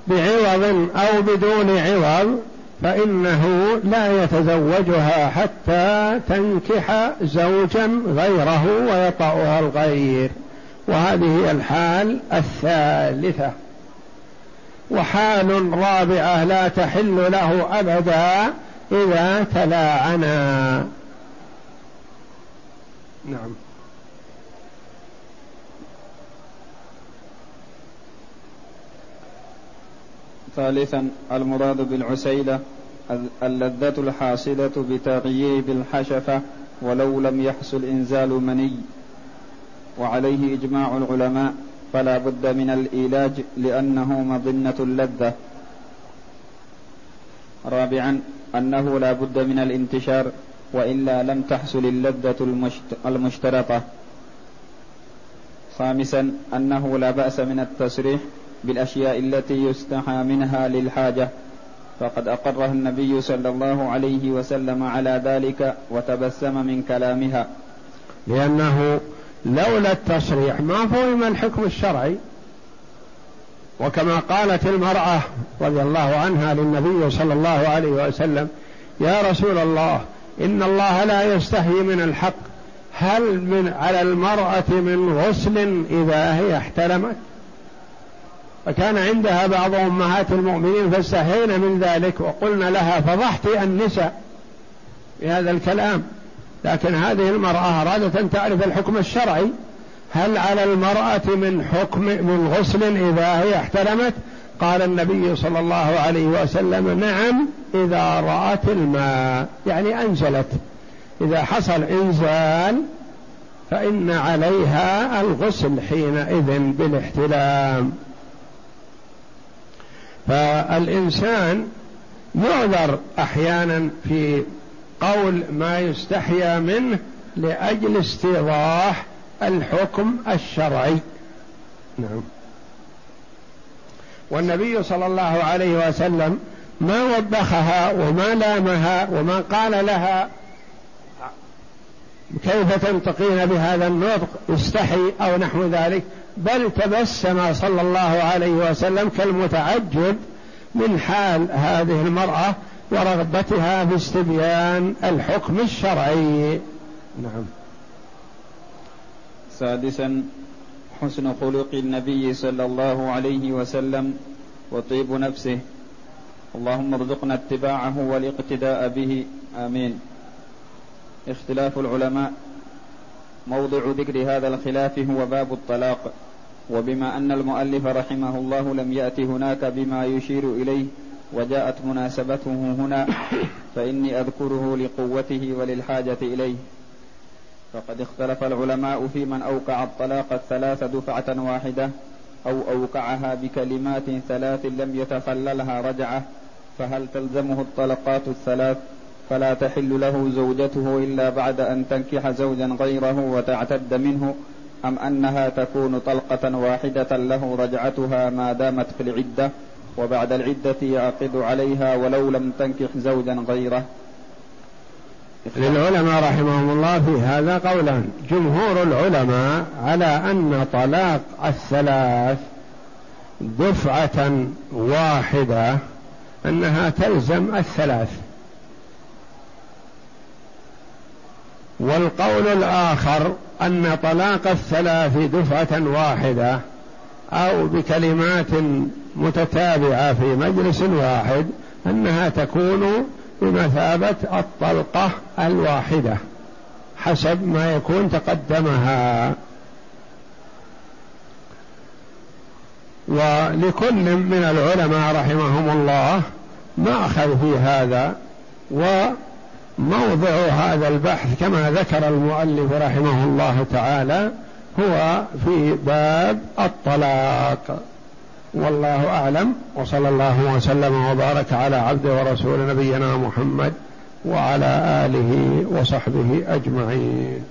بعوض 0.08 0.90
أو 0.96 1.22
بدون 1.22 1.78
عوض 1.78 2.40
فإنه 2.84 3.48
لا 3.84 4.24
يتزوجها 4.24 5.30
حتى 5.30 6.20
تنكح 6.30 7.12
زوجا 7.22 8.02
غيره 8.08 8.66
ويطأها 8.66 9.60
الغير. 9.60 10.30
وهذه 10.88 11.52
الحال 11.52 12.20
الثالثة. 12.34 13.52
وحال 14.92 15.72
رابعة 15.74 16.44
لا 16.44 16.68
تحل 16.68 17.32
له 17.32 17.80
أبدا 17.80 18.54
إذا 18.92 19.46
تلاعنا. 19.56 20.86
نعم. 23.26 23.67
ثالثا 30.58 31.10
المراد 31.32 31.90
بالعسيلة 31.90 32.60
اللذة 33.44 33.94
الحاصلة 33.98 34.86
بتغييب 34.90 35.70
الحشفة 35.70 36.42
ولو 36.82 37.20
لم 37.20 37.42
يحصل 37.42 37.86
إنزال 37.86 38.30
مني. 38.30 38.72
وعليه 39.98 40.54
إجماع 40.54 40.98
العلماء 40.98 41.54
فلا 41.94 42.18
بد 42.18 42.48
من 42.48 42.70
الإيلاج 42.70 43.32
لأنه 43.58 44.22
مظنة 44.24 44.76
اللذة. 44.80 45.34
رابعا 47.66 48.22
أنه 48.56 49.00
لا 49.00 49.12
بد 49.14 49.40
من 49.40 49.60
الانتشار 49.60 50.32
وإلا 50.74 51.24
لم 51.24 51.42
تحصل 51.42 51.86
اللذة 51.86 52.36
المشترطة. 53.06 53.82
خامسا 55.78 56.32
أنه 56.54 56.98
لا 56.98 57.12
بأس 57.12 57.40
من 57.40 57.60
التصريح 57.60 58.22
بالأشياء 58.64 59.20
التي 59.20 59.54
يستحى 59.54 60.24
منها 60.24 60.68
للحاجة. 60.68 61.30
فقد 62.00 62.28
أقره 62.28 62.66
النبي 62.66 63.22
صلى 63.22 63.50
الله 63.50 63.90
عليه 63.90 64.32
وسلم 64.32 64.84
على 64.84 65.22
ذلك 65.26 65.76
وتبسم 65.90 66.66
من 66.66 66.84
كلامها. 66.88 67.48
لأنه 68.28 69.00
لولا 69.46 69.92
التصريح 69.92 70.62
ما 70.62 70.88
فهم 70.88 71.24
الحكم 71.24 71.64
الشرعي. 71.64 72.16
وكما 73.80 74.20
قالت 74.20 74.66
المرأة 74.66 75.20
رضي 75.62 75.82
الله 75.82 76.16
عنها 76.16 76.54
للنبي 76.54 77.10
صلى 77.10 77.34
الله 77.34 77.50
عليه 77.50 78.08
وسلم 78.08 78.48
يا 79.00 79.32
رسول 79.32 79.58
الله 79.58 80.02
إن 80.42 80.64
الله 80.64 81.04
لا 81.04 81.36
يستحي 81.36 81.70
من 81.70 82.02
الحق. 82.02 82.34
هل 83.00 83.22
من 83.22 83.74
على 83.80 84.02
المرأة 84.02 84.70
من 84.70 85.18
غسل 85.18 85.84
إذا 85.90 86.36
هي 86.36 86.58
احتلمت 86.58 87.16
فكان 88.68 88.98
عندها 88.98 89.48
بعض 89.48 89.76
أمهات 89.76 90.32
المؤمنين 90.32 90.92
فاستحينا 90.92 91.58
من 91.58 91.80
ذلك 91.80 92.22
وقلنا 92.22 92.70
لها 92.70 93.02
فضحت 93.02 93.48
النساء 93.64 94.22
بهذا 95.22 95.52
الكلام. 95.52 96.04
لكن 96.66 96.96
هذه 96.96 97.30
المرأة 97.30 97.82
أرادت 97.82 98.16
أن 98.16 98.30
تعرف 98.30 98.68
الحكم 98.68 98.98
الشرعي. 98.98 99.48
هل 100.12 100.38
على 100.38 100.64
المرأة 100.64 101.22
من 101.26 101.68
حكم 101.74 102.02
من 102.02 102.56
غسل 102.58 102.84
إذا 102.84 103.40
هي 103.42 103.56
احتلمت 103.56 104.14
قال 104.62 104.82
النبي 104.82 105.36
صلى 105.36 105.60
الله 105.60 106.00
عليه 106.06 106.26
وسلم 106.28 107.00
نعم 107.00 107.48
إذا 107.74 108.20
رأت 108.20 108.70
الماء 108.70 109.48
يعني 109.68 110.02
أنزلت. 110.02 110.48
إذا 111.22 111.44
حصل 111.44 111.84
إنزال 111.84 112.82
فإن 113.72 114.12
عليها 114.12 115.22
الغسل 115.22 115.82
حينئذ 115.90 116.60
بالاحتلام 116.60 117.92
فالإنسان 120.28 121.68
يعذر 122.36 123.00
أحيانا 123.20 123.90
في 124.10 124.44
قول 125.02 125.44
ما 125.52 125.80
يستحيا 125.80 126.60
منه 126.60 127.00
لأجل 127.38 127.98
استيضاح 127.98 129.06
الحكم 129.44 130.16
الشرعي. 130.28 130.98
نعم. 131.98 132.22
والنبي 134.32 134.84
صلى 134.84 135.06
الله 135.06 135.44
عليه 135.44 135.88
وسلم 135.88 136.40
ما 136.82 137.18
وبخها 137.18 137.92
وما 137.92 138.36
لامها 138.36 139.10
وما 139.12 139.40
قال 139.52 139.86
لها 139.86 140.30
كيف 142.44 142.86
تنطقين 142.86 143.46
بهذا 143.46 143.88
النطق 143.88 144.28
استحي 144.50 145.14
أو 145.22 145.38
نحو 145.38 145.64
ذلك 145.64 146.04
بل 146.38 146.72
تبسم 146.72 147.54
صلى 147.54 147.82
الله 147.82 148.00
عليه 148.00 148.72
وسلم 148.72 149.10
كالمتعجب 149.10 150.18
من 150.76 151.00
حال 151.00 151.52
هذه 151.52 152.02
المرأة 152.02 152.56
ورغبتها 152.92 153.86
في 153.86 153.96
استبيان 153.96 154.96
الحكم 155.04 155.60
الشرعي. 155.60 156.60
نعم. 157.22 157.46
سادسا 159.60 160.24
حسن 161.02 161.34
خلق 161.42 161.68
النبي 161.74 162.34
صلى 162.34 162.66
الله 162.66 163.12
عليه 163.12 163.52
وسلم 163.52 164.14
وطيب 164.72 165.12
نفسه. 165.12 165.60
اللهم 166.56 166.94
ارزقنا 166.94 167.34
اتباعه 167.34 168.00
والاقتداء 168.00 168.88
به. 168.88 169.26
آمين. 169.58 170.00
اختلاف 171.28 171.80
العلماء. 171.80 172.32
موضع 173.48 173.82
ذكر 173.98 174.22
هذا 174.22 174.48
الخلاف 174.48 175.00
هو 175.00 175.26
باب 175.26 175.54
الطلاق. 175.54 176.14
وبما 176.70 177.18
أن 177.18 177.32
المؤلف 177.32 177.86
رحمه 177.86 178.38
الله 178.38 178.74
لم 178.74 178.94
يات 178.94 179.20
هناك 179.20 179.66
بما 179.66 180.06
يشير 180.06 180.44
إليه 180.44 180.86
وجاءت 181.34 181.76
مناسبته 181.86 182.76
هنا 182.80 183.08
فإني 183.76 184.20
أذكره 184.20 184.78
لقوته 184.78 185.54
وللحاجة 185.60 186.18
إليه. 186.22 186.56
فقد 187.74 188.02
اختلف 188.02 188.44
العلماء 188.44 189.08
في 189.14 189.26
من 189.26 189.42
أوقع 189.42 189.84
الطلاق 189.84 190.34
الثلاث 190.34 190.84
دفعة 190.84 191.52
واحدة 191.52 191.90
أو 192.46 192.62
أوقعها 192.72 193.36
بكلمات 193.36 194.04
ثلاث 194.28 194.66
لم 194.66 194.96
يتخللها 194.96 195.82
رجعة 195.82 196.24
فهل 196.78 197.08
تلزمه 197.14 197.62
الطلقات 197.62 198.28
الثلاث؟ 198.28 198.78
فلا 199.30 199.54
تحل 199.54 200.00
له 200.00 200.30
زوجته 200.36 200.98
إلا 200.98 201.30
بعد 201.30 201.62
أن 201.62 201.86
تنكح 201.90 202.30
زوجا 202.30 202.66
غيره 202.80 203.20
وتعتد 203.20 203.94
منه 203.94 204.36
أم 204.86 205.00
أنها 205.00 205.50
تكون 205.50 206.00
طلقة 206.00 206.58
واحدة 206.58 207.18
له 207.18 207.56
رجعتها 207.60 208.30
ما 208.30 208.54
دامت 208.54 208.88
في 208.98 209.04
العدة 209.04 209.52
وبعد 209.98 210.32
العدة 210.32 210.76
يعقد 210.82 211.36
عليها 211.36 211.96
ولو 211.96 212.30
لم 212.30 212.52
تنكح 212.60 212.88
زوجا 212.98 213.34
غيره. 213.48 213.84
للعلماء 215.56 216.24
رحمهم 216.24 216.70
الله 216.70 217.00
في 217.00 217.22
هذا 217.22 217.58
قولان 217.58 218.10
جمهور 218.30 218.84
العلماء 218.84 219.66
على 219.84 220.06
أن 220.06 220.68
طلاق 220.74 221.22
الثلاث 221.46 222.38
دفعة 223.42 224.46
واحدة 224.72 225.78
أنها 226.46 226.90
تلزم 226.90 227.56
الثلاث. 227.56 228.10
والقول 231.80 232.48
الآخر 232.48 233.36
أن 233.62 233.98
طلاق 234.04 234.48
الثلاث 234.48 235.18
دفعة 235.18 235.82
واحدة 235.88 236.60
أو 237.34 237.68
بكلمات 237.68 238.52
متتابعة 239.16 240.14
في 240.14 240.26
مجلس 240.26 240.82
واحد 240.82 241.48
أنها 241.86 242.30
تكون 242.30 243.08
بمثابة 243.42 244.16
الطلقة 244.34 245.12
الواحدة 245.40 246.18
حسب 246.98 247.48
ما 247.48 247.76
يكون 247.76 248.12
تقدمها. 248.12 249.34
ولكل 253.08 253.94
من 254.16 254.44
العلماء 254.52 255.16
رحمهم 255.16 255.70
الله 255.70 256.22
ماخذ 256.78 257.40
في 257.40 257.58
هذا 257.58 258.16
وموضع 259.80 260.30
هذا 260.30 260.88
البحث 260.88 261.40
كما 261.40 261.72
ذكر 261.72 262.08
المؤلف 262.08 262.72
رحمه 262.72 263.24
الله 263.24 263.66
تعالى 263.72 264.32
هو 264.80 265.22
في 265.46 265.78
باب 265.86 266.40
الطلاق. 266.60 267.80
والله 268.54 269.10
أعلم. 269.10 269.54
وصلى 269.76 270.10
الله 270.10 270.54
وسلم 270.56 271.06
وبارك 271.06 271.54
على 271.54 271.76
عبده 271.76 272.16
ورسول 272.16 272.68
نبينا 272.70 273.18
محمد 273.18 273.74
وعلى 274.26 274.66
آله 275.06 275.64
وصحبه 275.72 276.44
أجمعين. 276.48 277.44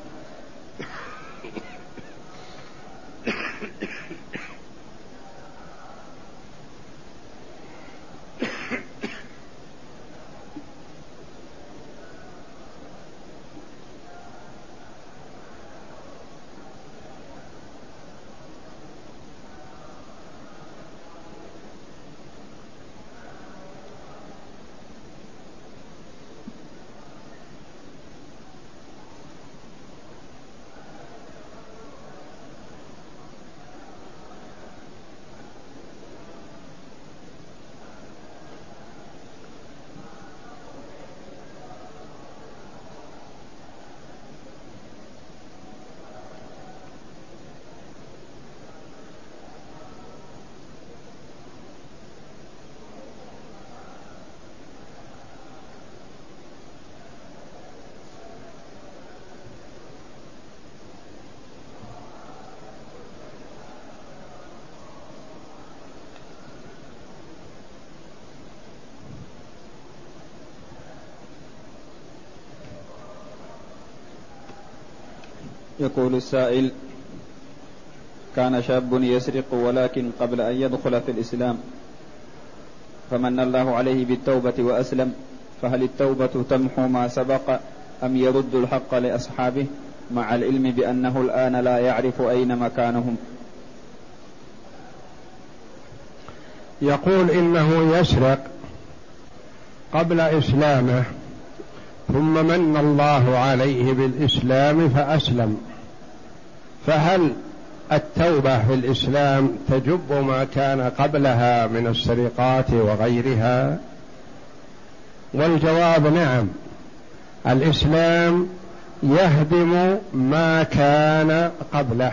يقول 75.97 76.15
السائل 76.15 76.71
كان 78.37 78.63
شاب 78.63 79.03
يسرق 79.03 79.55
ولكن 79.55 80.11
قبل 80.21 80.41
أن 80.41 80.55
يدخل 80.55 81.01
في 81.01 81.11
الإسلام 81.11 81.59
فمن 83.11 83.41
الله 83.41 83.75
عليه 83.75 84.05
بالتوبة 84.05 84.55
وأسلم 84.59 85.13
فهل 85.63 85.83
التوبة 85.83 86.45
تمحو 86.51 86.89
ما 86.89 87.09
سبق 87.09 87.61
أم 88.03 88.17
يرد 88.17 88.55
الحق 88.55 88.95
لأصحابه 88.95 89.67
مع 90.11 90.35
العلم 90.35 90.71
بأنه 90.71 91.21
الآن 91.21 91.57
لا 91.57 91.79
يعرف 91.79 92.21
أين 92.21 92.57
مكانهم؟ 92.59 93.17
يقول 96.83 97.31
إنه 97.31 97.99
يسرق 97.99 98.47
قبل 99.93 100.21
إسلامه 100.21 101.05
ثم 102.09 102.47
من 102.47 102.77
الله 102.77 103.39
عليه 103.39 103.93
بالإسلام 103.93 104.89
فأسلم. 104.89 105.66
فهل 106.87 107.33
التوبة 107.93 108.59
في 108.59 108.75
الإسلام 108.75 109.53
تجب 109.69 110.13
ما 110.13 110.47
كان 110.55 110.91
قبلها 110.99 111.67
من 111.67 111.87
السرقات 111.87 112.71
وغيرها؟ 112.71 113.79
والجواب 115.35 116.07
نعم. 116.15 116.49
الإسلام 117.47 118.49
يهدم 119.03 119.99
ما 120.15 120.63
كان 120.63 121.51
قبله. 121.73 122.13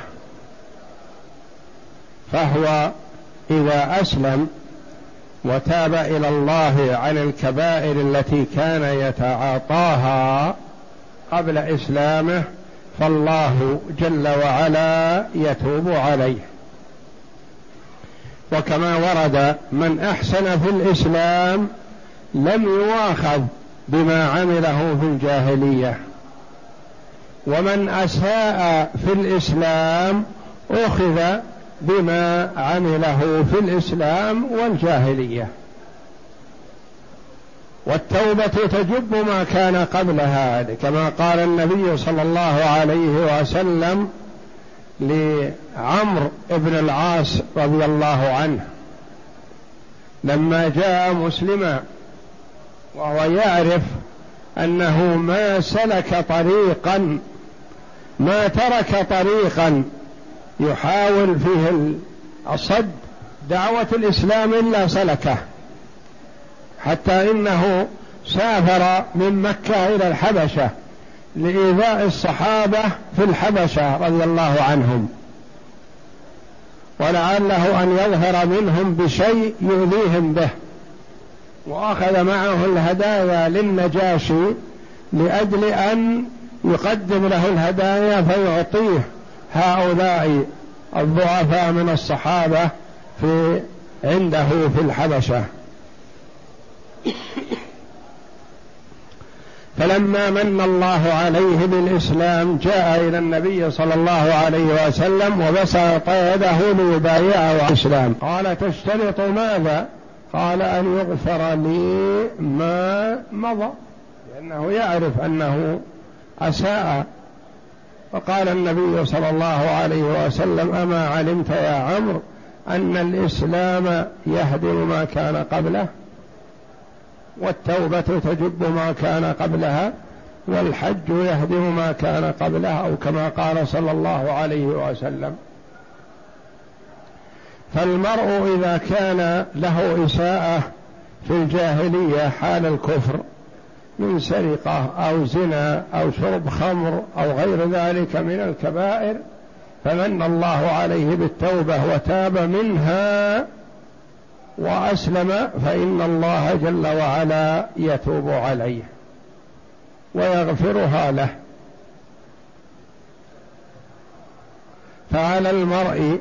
فهو 2.32 2.92
إذا 3.52 4.02
أسلم 4.02 4.48
وتاب 5.46 5.94
إلى 5.94 6.30
الله 6.30 6.98
عن 7.02 7.18
الكبائر 7.18 8.02
التي 8.02 8.46
كان 8.56 8.84
يتعاطاها 8.84 10.56
قبل 11.32 11.58
إسلامه 11.58 12.44
فالله 13.00 13.80
جل 14.00 14.28
وعلا 14.28 15.26
يتوب 15.36 15.92
عليه. 15.92 16.38
وكما 18.52 18.96
ورد 18.96 19.56
من 19.72 20.00
أحسن 20.00 20.60
في 20.60 20.70
الإسلام 20.70 21.68
لم 22.34 22.64
يواخذ 22.64 23.42
بما 23.88 24.30
عمله 24.30 24.98
في 25.02 25.06
الجاهلية. 25.06 25.98
ومن 27.48 27.90
أساء 27.90 28.92
في 29.06 29.14
الإسلام 29.14 30.24
أخذ 30.72 31.40
بما 31.82 32.50
عمله 32.58 33.46
في 33.52 33.60
الإسلام 33.60 34.46
والجاهلية. 34.52 35.48
والتوبة 37.86 38.48
تجب 38.48 39.16
ما 39.28 39.44
كان 39.44 39.76
قبلها 39.76 40.64
كما 40.64 41.10
قال 41.10 41.40
النبي 41.40 41.98
صلى 41.98 42.22
الله 42.22 42.64
عليه 42.66 43.42
وسلم 43.42 44.10
لعمرو 45.00 46.32
بن 46.50 46.76
العاص 46.80 47.42
رضي 47.58 47.86
الله 47.86 48.34
عنه 48.34 48.68
لما 50.24 50.70
جاء 50.70 51.14
مسلما 51.14 51.84
وهو 52.96 53.24
يعرف 53.24 53.82
أنه 54.58 55.16
ما 55.16 55.60
سلك 55.60 56.26
طريقا 56.30 57.20
ما 58.20 58.48
ترك 58.48 59.08
طريقا 59.10 59.84
يحاول 60.60 61.40
فيه 61.40 61.94
الصد 62.54 62.92
دعوة 63.50 63.88
الإسلام 63.94 64.54
إلا 64.54 64.88
سلكه. 64.88 65.38
حتى 66.86 67.32
إنه 67.32 67.88
سافر 68.28 69.06
من 69.16 69.42
مكة 69.42 69.96
إلى 69.96 70.08
الحبشة 70.08 70.70
لإيذاء 71.36 72.06
الصحابة 72.06 72.82
في 73.16 73.24
الحبشة 73.24 73.98
رضي 73.98 74.24
الله 74.24 74.56
عنهم. 74.70 75.10
ولعله 77.00 77.84
أن 77.84 77.92
يظهر 77.92 78.46
منهم 78.46 78.96
بشيء 78.96 79.56
يؤذيهم 79.62 80.34
به. 80.34 80.50
وأخذ 81.68 82.24
معه 82.24 82.66
الهدايا 82.66 83.50
للنجاشي 83.50 84.46
لأجل 85.14 85.64
أن 85.64 86.24
يقدم 86.64 87.28
له 87.28 87.48
الهدايا 87.48 88.22
فيعطيه 88.22 89.00
هؤلاء 89.54 90.46
الضعفاء 90.98 91.72
من 91.72 91.90
الصحابة 91.90 92.70
في 93.22 93.60
عنده 94.04 94.46
في 94.76 94.82
الحبشة. 94.82 95.44
فلما 99.78 100.30
من 100.30 100.62
الله 100.62 101.14
عليه 101.14 101.66
بالإسلام 101.66 102.58
جاء 102.58 103.00
إلى 103.08 103.18
النبي 103.18 103.72
صلى 103.72 103.94
الله 103.94 104.34
عليه 104.46 104.88
وسلم 104.88 105.42
وبسط 105.42 106.10
يده 106.10 106.72
ليبايعه 106.74 107.68
الإسلام. 107.68 108.16
قال 108.22 108.58
تشترط 108.58 109.20
ماذا؟ 109.20 109.88
قال 110.34 110.62
أن 110.62 110.98
يغفر 110.98 111.56
لي 111.56 112.28
ما 112.40 113.20
مضى. 113.32 113.70
لأنه 114.36 114.72
يعرف 114.72 115.22
أنه 115.26 115.80
أساء. 116.40 117.06
فقال 118.12 118.48
النبي 118.48 119.06
صلى 119.06 119.30
الله 119.30 119.70
عليه 119.70 120.04
وسلم 120.04 120.76
أما 120.76 121.08
علمت 121.08 121.50
يا 121.50 121.96
عمرو 121.96 122.22
أن 122.68 122.98
الإسلام 122.98 124.08
يهدم 124.28 124.90
ما 124.90 125.06
كان 125.06 125.46
قبله؟ 125.52 125.88
والتوبة 127.38 128.02
تجب 128.02 128.64
ما 128.76 128.92
كان 129.02 129.26
قبلها 129.26 129.94
والحج 130.48 131.10
يهدم 131.10 131.76
ما 131.76 131.92
كان 131.92 132.34
قبلها 132.40 132.88
أو 132.88 132.96
كما 132.96 133.30
قال 133.30 133.68
صلى 133.68 133.92
الله 133.92 134.32
عليه 134.32 134.66
وسلم. 134.66 135.36
فالمرء 137.76 138.56
إذا 138.58 138.78
كان 138.78 139.46
له 139.56 140.06
إساءة 140.06 140.62
في 141.28 141.34
الجاهلية 141.34 142.30
حال 142.30 142.66
الكفر 142.66 143.20
من 144.00 144.20
سرقة 144.20 144.90
أو 145.10 145.26
زنا 145.26 145.84
أو 145.94 146.12
شرب 146.12 146.50
خمر 146.50 147.04
أو 147.18 147.32
غير 147.32 147.70
ذلك 147.70 148.16
من 148.16 148.40
الكبائر 148.40 149.16
فمن 149.84 150.22
الله 150.22 150.68
عليه 150.72 151.16
بالتوبة 151.16 151.94
وتاب 151.94 152.38
منها 152.38 153.46
وأسلم 154.58 155.50
فإن 155.66 156.02
الله 156.02 156.56
جل 156.56 156.88
وعلا 156.88 157.66
يتوب 157.78 158.30
عليه 158.30 158.84
ويغفرها 160.16 161.12
له. 161.12 161.30
فعلى 165.12 165.50
المرء 165.50 166.20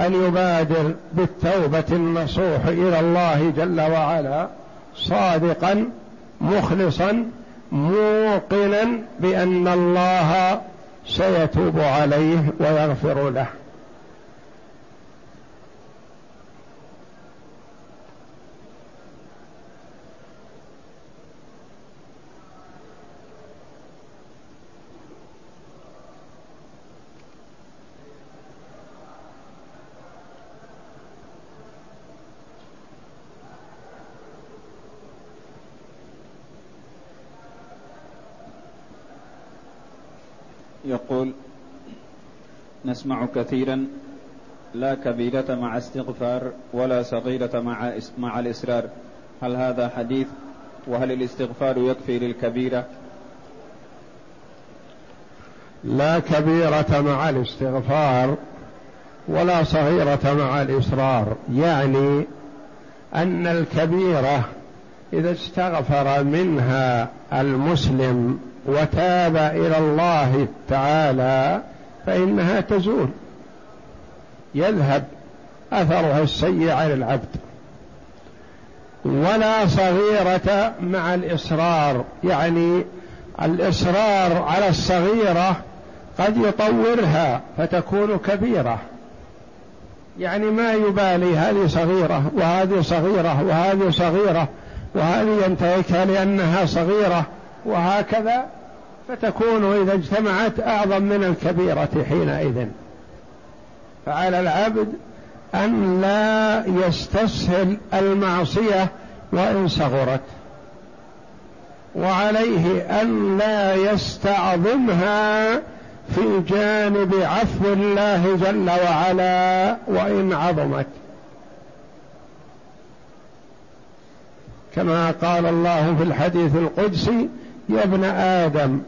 أن 0.00 0.14
يبادر 0.14 0.94
بالتوبة 1.12 1.84
النصوح 1.92 2.66
إلى 2.66 3.00
الله 3.00 3.52
جل 3.56 3.80
وعلا 3.80 4.48
صادقا 4.96 5.88
مخلصا 6.40 7.26
موقنا 7.72 8.86
بأن 9.20 9.68
الله 9.68 10.60
سيتوب 11.06 11.80
عليه 11.80 12.52
ويغفر 12.60 13.30
له 13.30 13.46
يقول 40.84 41.32
نسمع 42.94 43.26
كثيرا 43.34 43.86
لا 44.74 44.94
كبيرة 44.94 45.54
مع 45.54 45.78
استغفار 45.78 46.42
ولا 46.72 47.02
صغيرة 47.02 47.60
مع 47.60 47.92
مع 48.18 48.40
الإصرار. 48.40 48.84
هل 49.42 49.56
هذا 49.56 49.88
حديث؟ 49.96 50.26
وهل 50.86 51.12
الاستغفار 51.12 51.78
يكفي 51.78 52.18
للكبيرة؟ 52.18 52.84
لا 55.84 56.18
كبيرة 56.18 57.00
مع 57.06 57.30
الاستغفار 57.30 58.36
ولا 59.28 59.64
صغيرة 59.64 60.34
مع 60.38 60.62
الإصرار. 60.62 61.36
يعني 61.54 62.26
أن 63.14 63.46
الكبيرة 63.46 64.44
إذا 65.12 65.32
استغفر 65.32 66.24
منها 66.24 67.08
المسلم 67.32 68.40
وتاب 68.66 69.36
إلى 69.36 69.78
الله 69.78 70.46
تعالى 70.68 71.62
فإنها 72.06 72.60
تزول. 72.60 73.08
يذهب 74.54 75.04
أثرها 75.72 76.22
السيء 76.22 76.70
على 76.70 76.94
العبد. 76.94 77.36
ولا 79.04 79.66
صغيرة 79.66 80.74
مع 80.80 81.14
الإصرار. 81.14 82.04
يعني 82.24 82.84
الإصرار 83.42 84.42
على 84.42 84.68
الصغيرة 84.68 85.56
قد 86.18 86.36
يطورها 86.36 87.40
فتكون 87.58 88.18
كبيرة. 88.18 88.78
يعني 90.18 90.46
ما 90.46 90.72
يبالي 90.72 91.36
هذه 91.36 91.66
صغيره 91.66 92.30
وهذه 92.36 92.80
صغيرة 92.80 93.42
وهذه 93.42 93.90
صغيرة 93.90 94.48
وهذه 94.94 95.44
ينتهكها 95.46 96.04
لأنها 96.04 96.66
صغيرة 96.66 97.24
وهكذا 97.64 98.44
فتكون 99.08 99.64
إذا 99.64 99.94
اجتمعت 99.94 100.60
أعظم 100.60 101.02
من 101.02 101.24
الكبيرة 101.24 102.04
حينئذ. 102.08 102.66
فعلى 104.06 104.40
العبد 104.40 104.92
أن 105.54 106.00
لا 106.00 106.66
يستسهل 106.66 107.76
المعصية 107.94 108.88
وإن 109.32 109.68
صغرت. 109.68 110.20
وعليه 111.94 112.80
أن 113.02 113.38
لا 113.38 113.74
يستعظمها 113.74 115.54
في 116.14 116.40
جانب 116.48 117.14
عفو 117.14 117.72
الله 117.72 118.36
جل 118.36 118.70
وعلا 118.70 119.76
وإن 119.86 120.32
عظمت. 120.32 120.86
كما 124.74 125.10
قال 125.10 125.46
الله 125.46 125.94
في 125.98 126.02
الحديث 126.02 126.56
القدسي 126.56 127.28
يا 127.68 127.84
ابن 127.84 128.04
آدم 128.04 128.80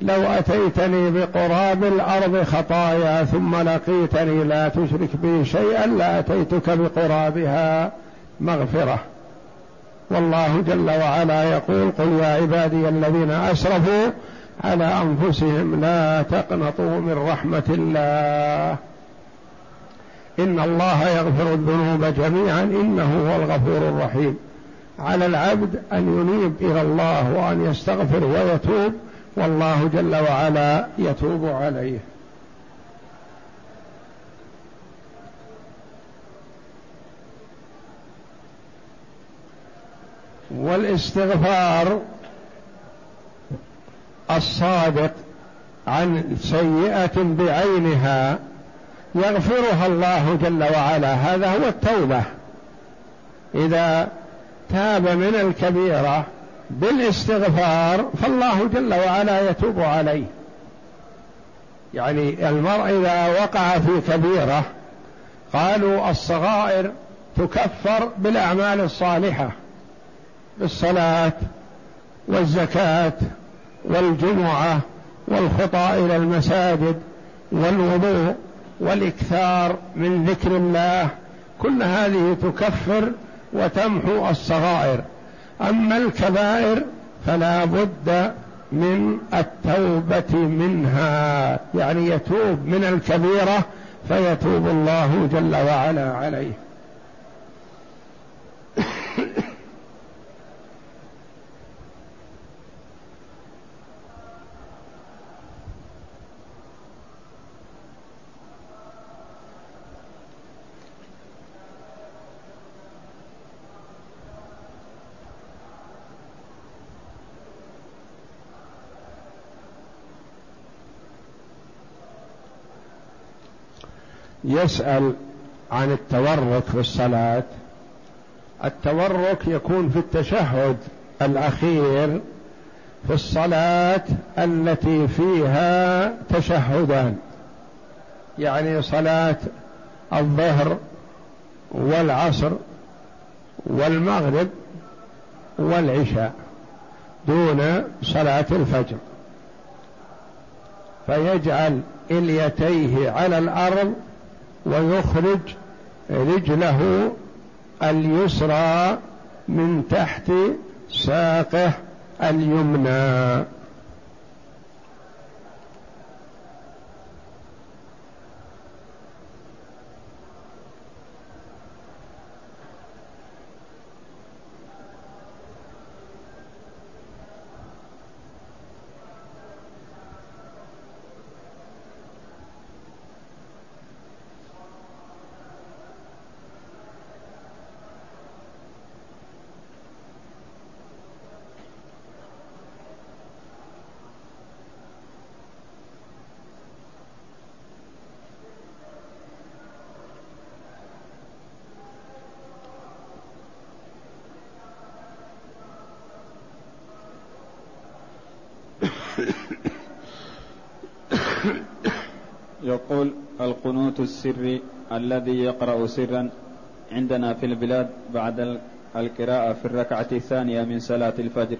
لو 0.00 0.22
أتيتني 0.22 1.10
بقراب 1.10 1.84
الأرض 1.84 2.42
خطايا 2.42 3.24
ثم 3.24 3.56
لقيتني 3.56 4.44
لا 4.44 4.68
تشرك 4.68 5.16
بي 5.22 5.44
شيئا 5.44 5.86
لأتيتك 5.86 6.70
بقرابها 6.70 7.92
مغفرة. 8.40 8.98
والله 10.10 10.60
جل 10.66 10.90
وعلا 10.90 11.44
يقول 11.44 11.90
قل 11.98 12.12
يا 12.20 12.26
عبادي 12.26 12.88
الذين 12.88 13.30
أسرفوا 13.30 14.10
على 14.64 14.84
أنفسهم 14.84 15.80
لا 15.80 16.22
تقنطوا 16.22 17.00
من 17.00 17.26
رحمة 17.28 17.62
الله. 17.68 18.76
إن 20.38 20.60
الله 20.60 21.08
يغفر 21.08 21.52
الذنوب 21.52 22.04
جميعا 22.04 22.62
إنه 22.62 23.28
هو 23.28 23.42
الغفور 23.42 23.88
الرحيم. 23.88 24.36
على 24.98 25.26
العبد 25.26 25.82
أن 25.92 25.98
ينيب 25.98 26.54
إلى 26.60 26.82
الله 26.82 27.32
وأن 27.32 27.64
يستغفر 27.70 28.24
ويتوب 28.24 28.92
والله 29.36 29.90
جل 29.92 30.14
وعلا 30.16 30.86
يتوب 30.98 31.46
عليه. 31.46 31.98
والاستغفار 40.50 42.00
الصادق 44.30 45.10
عن 45.86 46.36
سيئة 46.40 47.22
بعينها 47.22 48.38
يغفرها 49.14 49.86
الله 49.86 50.38
جل 50.42 50.62
وعلا. 50.62 51.14
هذا 51.14 51.50
هو 51.50 51.68
التوبة. 51.68 52.22
إذا 53.54 54.08
تاب 54.70 55.08
من 55.08 55.34
الكبيرة 55.34 56.24
بالاستغفار 56.80 58.10
فالله 58.22 58.68
جل 58.68 58.94
وعلا 58.94 59.50
يتوب 59.50 59.80
عليه. 59.80 60.24
يعني 61.94 62.48
المرء 62.48 63.00
إذا 63.00 63.42
وقع 63.42 63.78
في 63.78 64.12
كبيرة 64.12 64.64
قالوا 65.52 66.10
الصغائر 66.10 66.92
تكفر 67.36 68.08
بالأعمال 68.18 68.80
الصالحة 68.80 69.50
بالصلاة 70.58 71.32
والزكاة 72.28 73.12
والجمعة 73.84 74.80
والخطى 75.28 75.90
إلى 75.94 76.16
المساجد 76.16 77.00
والوضوء 77.52 78.34
والإكثار 78.80 79.76
من 79.96 80.24
ذكر 80.24 80.56
الله 80.56 81.08
كل 81.58 81.82
هذه 81.82 82.36
تكفر 82.42 83.10
وتمحو 83.52 84.28
الصغائر. 84.30 85.00
أما 85.60 85.96
الكبائر 85.96 86.82
فلا 87.26 87.64
بد 87.64 88.32
من 88.72 89.18
التوبة 89.34 90.38
منها. 90.38 91.60
يعني 91.74 92.08
يتوب 92.08 92.58
من 92.66 92.84
الكبيرة 92.84 93.64
فيتوب 94.08 94.68
الله 94.68 95.28
جل 95.32 95.56
وعلا 95.56 96.12
عليه. 96.12 96.52
يسأل 124.62 125.12
عن 125.72 125.92
التورك 125.92 126.62
في 126.72 126.80
الصلاة. 126.80 127.42
التورك 128.64 129.46
يكون 129.46 129.90
في 129.90 129.98
التشهد 129.98 130.76
الأخير 131.22 132.20
في 133.06 133.14
الصلاة 133.14 134.04
التي 134.38 135.08
فيها 135.08 136.12
تشهدان. 136.28 137.16
يعني 138.38 138.82
صلاة 138.82 139.36
الظهر 140.12 140.78
والعصر 141.70 142.50
والمغرب 143.66 144.48
والعشاء 145.58 146.32
دون 147.28 147.84
صلاة 148.02 148.46
الفجر. 148.50 148.96
فيجعل 151.06 151.80
إليتيه 152.10 153.10
على 153.10 153.38
الأرض 153.38 153.94
ويخرج 154.66 155.40
رجله 156.10 157.12
اليسرى 157.82 158.98
من 159.48 159.82
تحت 159.90 160.32
ساقه 160.90 161.72
اليمنى 162.22 163.44
يقول 212.62 213.12
القنوت 213.64 214.00
السري 214.00 214.62
الذي 214.92 215.38
يقرأ 215.38 215.86
سرا 215.86 216.30
عندنا 216.92 217.34
في 217.34 217.46
البلاد 217.46 217.88
بعد 218.14 218.58
القراءة 218.96 219.52
في 219.52 219.64
الركعة 219.64 220.06
الثانية 220.12 220.62
من 220.62 220.80
صلاة 220.80 221.12
الفجر. 221.18 221.56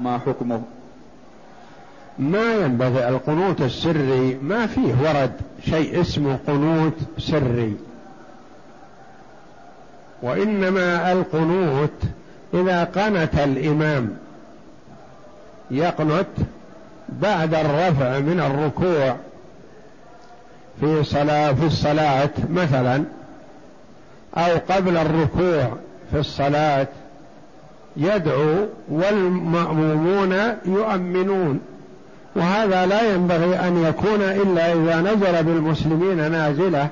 ما 0.00 0.18
حكمه؟ 0.18 0.62
ما 2.18 2.54
ينبغي 2.54 3.08
القنوت 3.08 3.60
السري 3.60 4.38
ما 4.42 4.66
فيه 4.66 4.94
ورد 5.02 5.32
شيء 5.64 6.00
اسمه 6.00 6.38
قنوت 6.46 6.96
سري. 7.18 7.76
وإنما 10.22 11.12
القنوت 11.12 11.98
إذا 12.54 12.84
قنت 12.84 13.34
الإمام 13.34 14.16
يقنت 15.70 16.34
بعد 17.08 17.54
الرفع 17.54 18.18
من 18.18 18.40
الركوع 18.40 19.16
في 20.80 21.04
صلاة 21.04 21.52
في 21.52 21.66
الصلاة 21.66 22.30
مثلا 22.50 23.04
أو 24.36 24.56
قبل 24.68 24.96
الركوع 24.96 25.76
في 26.12 26.18
الصلاة 26.18 26.86
يدعو 27.96 28.54
والمأمومون 28.88 30.32
يؤمنون. 30.66 31.60
وهذا 32.36 32.86
لا 32.86 33.14
ينبغي 33.14 33.58
أن 33.58 33.84
يكون 33.84 34.22
إلا 34.22 34.72
إذا 34.72 35.00
نزل 35.00 35.44
بالمسلمين 35.44 36.30
نازلة. 36.32 36.88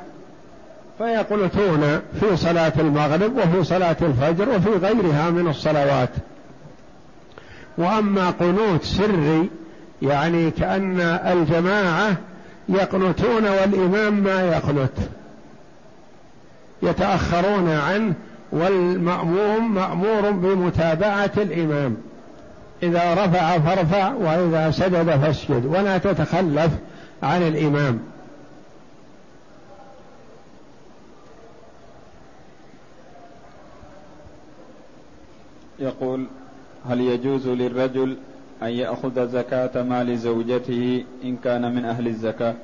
فيقنتون 0.98 2.00
في 2.20 2.36
صلاة 2.36 2.72
المغرب 2.78 3.36
وفي 3.36 3.64
صلاة 3.64 3.96
الفجر 4.02 4.48
وفي 4.48 4.70
غيرها 4.70 5.30
من 5.30 5.48
الصلوات. 5.48 6.10
وأما 7.78 8.30
قنوت 8.30 8.84
سري 8.84 9.50
يعني 10.02 10.50
كأن 10.50 11.00
الجماعة 11.00 12.16
يقنتون 12.72 13.44
والإمام 13.44 14.14
ما 14.14 14.42
يقنت 14.42 14.92
يتأخرون 16.82 17.68
عنه 17.68 18.14
والمأموم 18.52 19.74
مأمور 19.74 20.30
بمتابعة 20.30 21.32
الإمام. 21.36 21.96
إذا 22.82 23.14
رفع 23.14 23.58
فارفع 23.58 24.14
وإذا 24.14 24.70
سجد 24.70 25.10
فاسجد 25.10 25.66
ولا 25.66 25.98
تتخلف 25.98 26.70
عن 27.22 27.42
الإمام. 27.42 27.98
يقول 35.78 36.26
هل 36.88 37.00
يجوز 37.00 37.48
للرجل 37.48 38.16
أن 38.62 38.70
يأخذ 38.70 39.28
زكاة 39.28 39.82
مال 39.82 40.18
زوجته 40.18 41.04
إن 41.24 41.36
كان 41.36 41.74
من 41.74 41.84
أهل 41.84 42.06
الزكاة. 42.06 42.54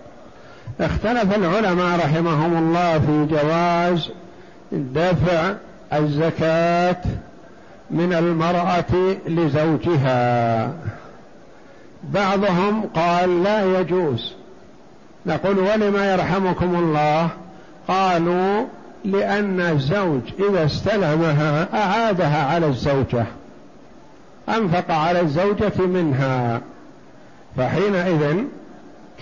اختلف 0.80 1.36
العلماء 1.36 1.98
رحمهم 1.98 2.56
الله 2.56 2.98
في 2.98 3.26
جواز 3.26 4.10
دفع 4.72 5.54
الزكاة 5.92 7.02
من 7.90 8.12
المرأة 8.12 9.16
لزوجها. 9.28 10.72
بعضهم 12.04 12.82
قال 12.94 13.42
لا 13.42 13.80
يجوز. 13.80 14.34
نقول 15.26 15.58
ولما 15.58 16.12
يرحمكم 16.12 16.74
الله؟ 16.74 17.28
قالوا 17.88 18.64
لأن 19.04 19.60
الزوج 19.60 20.20
إذا 20.50 20.64
استلمها 20.64 21.68
أعادها 21.74 22.44
على 22.46 22.66
الزوجة. 22.66 23.26
أنفق 24.56 24.90
على 24.90 25.20
الزوجة 25.20 25.86
منها 25.86 26.60
فحينئذ 27.56 28.36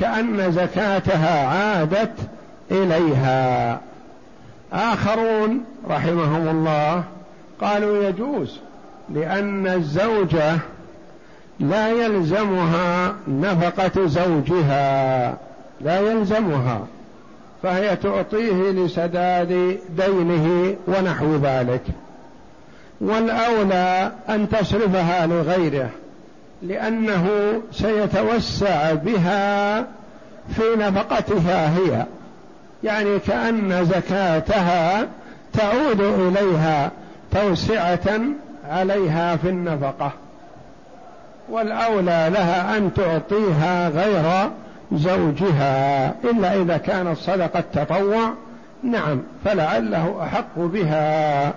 كأن 0.00 0.52
زكاتها 0.52 1.46
عادت 1.46 2.12
إليها. 2.70 3.80
آخرون 4.72 5.64
رحمهم 5.90 6.48
الله 6.48 7.04
قالوا 7.60 8.04
يجوز 8.04 8.60
لأن 9.14 9.66
الزوجة 9.66 10.58
لا 11.60 11.88
يلزمها 11.88 13.14
نفقة 13.28 14.06
زوجها 14.06 15.36
لا 15.80 16.00
يلزمها 16.00 16.86
فهي 17.62 17.96
تعطيه 17.96 18.70
لسداد 18.70 19.78
دينه 19.96 20.76
ونحو 20.88 21.36
ذلك. 21.36 21.82
والأولى 23.00 24.12
أن 24.28 24.48
تصرفها 24.48 25.26
لغيره 25.26 25.90
لأنه 26.62 27.28
سيتوسع 27.72 28.92
بها 28.92 29.80
في 30.56 30.76
نفقتها 30.78 31.78
هي 31.78 32.06
يعني 32.84 33.18
كأن 33.18 33.84
زكاتها 33.84 35.06
تعود 35.52 36.00
إليها 36.00 36.90
توسعة 37.32 38.20
عليها 38.70 39.36
في 39.36 39.48
النفقة. 39.48 40.12
والأولى 41.48 42.30
لها 42.34 42.76
أن 42.76 42.90
تعطيها 42.94 43.88
غير 43.88 44.50
زوجها 44.92 46.14
إلا 46.24 46.54
إذا 46.62 46.76
كانت 46.76 47.18
صدقة 47.18 47.64
تطوع 47.72 48.30
نعم 48.82 49.22
فلعله 49.44 50.22
أحق 50.22 50.58
بها 50.58 51.54